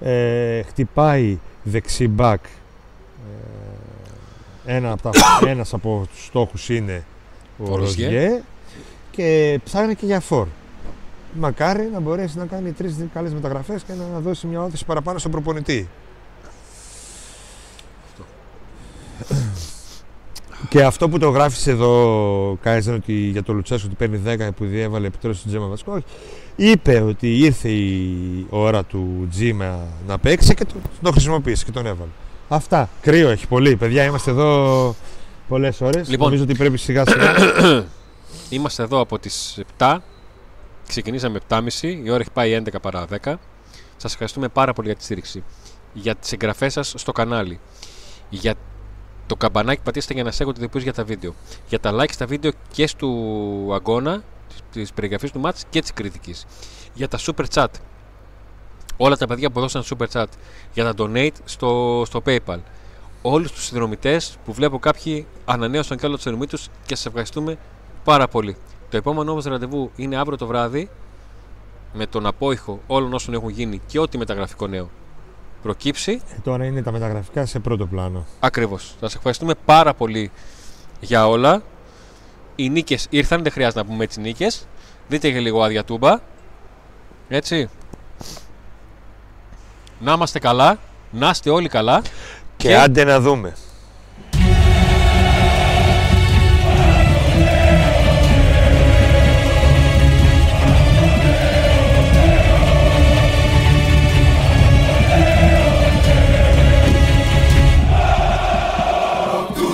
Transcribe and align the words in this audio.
Ε, 0.00 0.62
χτυπάει 0.62 1.38
δεξί 1.62 2.08
μπακ. 2.08 2.44
Ε, 2.44 2.48
ένα 4.66 4.92
από 4.92 5.02
τα, 5.02 5.10
ένας 5.46 5.74
από 5.74 6.06
τους 6.12 6.24
στόχους 6.24 6.68
είναι 6.68 7.04
ο, 7.58 7.72
Ο 7.72 7.76
Ροζιέ. 7.76 8.06
Ροζιέ 8.06 8.42
και 9.10 9.60
ψάχνει 9.64 9.94
και 9.94 10.06
για 10.06 10.20
φόρ. 10.20 10.46
Μακάρι 11.32 11.90
να 11.92 12.00
μπορέσει 12.00 12.38
να 12.38 12.46
κάνει 12.46 12.72
τρεις 12.72 12.94
καλές 13.14 13.32
μεταγραφές 13.32 13.82
και 13.82 13.92
να 14.12 14.20
δώσει 14.20 14.46
μια 14.46 14.62
όθηση 14.62 14.84
παραπάνω 14.84 15.18
στον 15.18 15.30
προπονητή. 15.30 15.88
Και 20.68 20.84
αυτό 20.84 21.08
που 21.08 21.18
το 21.18 21.28
γράφεις 21.28 21.66
εδώ, 21.66 22.58
Κάιζερ, 22.62 22.94
ότι 22.94 23.12
για 23.12 23.42
το 23.42 23.52
Λουτσέσκο 23.52 23.88
ότι 23.92 24.08
παίρνει 24.08 24.46
10 24.46 24.48
που 24.56 24.64
διέβαλε 24.64 25.06
επιτέλους 25.06 25.42
τον 25.42 25.50
Τζέμα 25.50 25.66
Βασικό, 25.66 25.92
όχι. 25.92 26.04
Είπε 26.56 27.00
ότι 27.00 27.38
ήρθε 27.38 27.68
η 27.68 28.46
ώρα 28.50 28.84
του 28.84 29.26
Τζίμα 29.30 29.78
να 30.06 30.18
παίξει 30.18 30.54
και 30.54 30.64
τον, 30.64 30.80
τον 31.02 31.12
χρησιμοποίησε 31.12 31.64
και 31.64 31.70
τον 31.70 31.86
έβαλε. 31.86 32.10
Αυτά. 32.48 32.88
Κρύο 33.00 33.28
έχει 33.28 33.46
πολύ. 33.46 33.76
Παιδιά, 33.76 34.04
είμαστε 34.04 34.30
εδώ 34.30 34.94
πολλές 35.48 35.80
ώρες. 35.80 36.08
Λοιπόν. 36.08 36.26
Νομίζω 36.26 36.42
ότι 36.42 36.54
πρέπει 36.54 36.78
σιγά 36.78 37.04
σιγά. 37.06 37.34
Είμαστε 38.50 38.82
εδώ 38.82 39.00
από 39.00 39.18
τις 39.18 39.58
7. 39.78 39.96
Ξεκινήσαμε 40.86 41.40
7.30. 41.48 41.62
Η 41.80 42.10
ώρα 42.10 42.20
έχει 42.20 42.30
πάει 42.32 42.62
11 42.64 42.80
παρά 42.82 43.04
10. 43.24 43.34
Σας 43.96 44.12
ευχαριστούμε 44.12 44.48
πάρα 44.48 44.72
πολύ 44.72 44.86
για 44.88 44.96
τη 44.96 45.04
στήριξη. 45.04 45.44
Για 45.92 46.14
τις 46.14 46.32
εγγραφές 46.32 46.72
σας 46.72 46.92
στο 46.96 47.12
κανάλι. 47.12 47.60
Για 48.28 48.54
το 49.26 49.36
καμπανάκι 49.36 49.80
πατήστε 49.82 50.14
για 50.14 50.22
να 50.22 50.30
σέγονται 50.30 50.60
διπούς 50.60 50.82
για 50.82 50.92
τα 50.92 51.04
βίντεο. 51.04 51.34
Για 51.68 51.80
τα 51.80 51.92
like 51.92 52.12
στα 52.12 52.26
βίντεο 52.26 52.50
και 52.72 52.88
του 52.96 53.70
αγώνα, 53.74 54.22
της 54.72 54.92
περιγραφής 54.92 55.30
του 55.30 55.40
μάτς 55.40 55.64
και 55.70 55.80
της 55.80 55.92
κριτικής. 55.92 56.46
Για 56.94 57.08
τα 57.08 57.18
super 57.18 57.44
chat. 57.54 57.66
Όλα 58.96 59.16
τα 59.16 59.26
παιδιά 59.26 59.50
που 59.50 59.60
δώσαν 59.60 59.82
super 59.82 60.06
chat. 60.12 60.26
Για 60.72 60.84
τα 60.84 60.94
donate 60.98 61.34
στο, 61.44 62.02
στο 62.06 62.22
PayPal. 62.26 62.58
Όλους 63.22 63.52
τους 63.52 63.64
συνδρομητές 63.64 64.36
που 64.44 64.52
βλέπω 64.52 64.78
κάποιοι 64.78 65.26
ανανέωσαν 65.44 65.98
και 65.98 66.06
όλο 66.06 66.14
το 66.14 66.20
συνδρομή 66.20 66.46
τους 66.46 66.68
και 66.86 66.94
σας 66.96 67.06
ευχαριστούμε 67.06 67.56
πάρα 68.04 68.28
πολύ. 68.28 68.56
Το 68.90 68.96
επόμενο 68.96 69.30
όμως 69.30 69.44
ραντεβού 69.44 69.90
είναι 69.96 70.16
αύριο 70.16 70.36
το 70.36 70.46
βράδυ 70.46 70.90
με 71.92 72.06
τον 72.06 72.26
απόϊχο 72.26 72.80
όλων 72.86 73.12
όσων 73.12 73.34
έχουν 73.34 73.48
γίνει 73.48 73.80
και 73.86 73.98
ό,τι 73.98 74.18
μεταγραφικό 74.18 74.66
νέο 74.66 74.90
προκύψει. 75.62 76.20
Ε, 76.36 76.40
Τώρα 76.42 76.64
είναι 76.64 76.82
τα 76.82 76.92
μεταγραφικά 76.92 77.46
σε 77.46 77.58
πρώτο 77.58 77.86
πλάνο. 77.86 78.24
Ακριβώς. 78.40 78.94
Σας 79.00 79.14
ευχαριστούμε 79.14 79.54
πάρα 79.64 79.94
πολύ 79.94 80.30
για 81.00 81.28
όλα. 81.28 81.62
Οι 82.56 82.68
νίκες 82.68 83.06
ήρθαν, 83.10 83.42
δεν 83.42 83.52
χρειάζεται 83.52 83.80
να 83.80 83.86
πούμε 83.86 84.04
έτσι 84.04 84.20
νίκες. 84.20 84.66
Δείτε 85.08 85.30
και 85.30 85.40
λίγο 85.40 85.62
άδεια 85.62 85.84
τούμπα. 85.84 86.20
Έτσι. 87.28 87.68
Να 89.98 90.12
είμαστε 90.12 90.38
καλά. 90.38 90.78
Να 91.10 91.28
είστε 91.28 91.50
όλοι 91.50 91.68
καλά. 91.68 92.02
Και, 92.56 92.76
άντε 92.76 93.04
να 93.04 93.20
δούμε. 93.20 93.54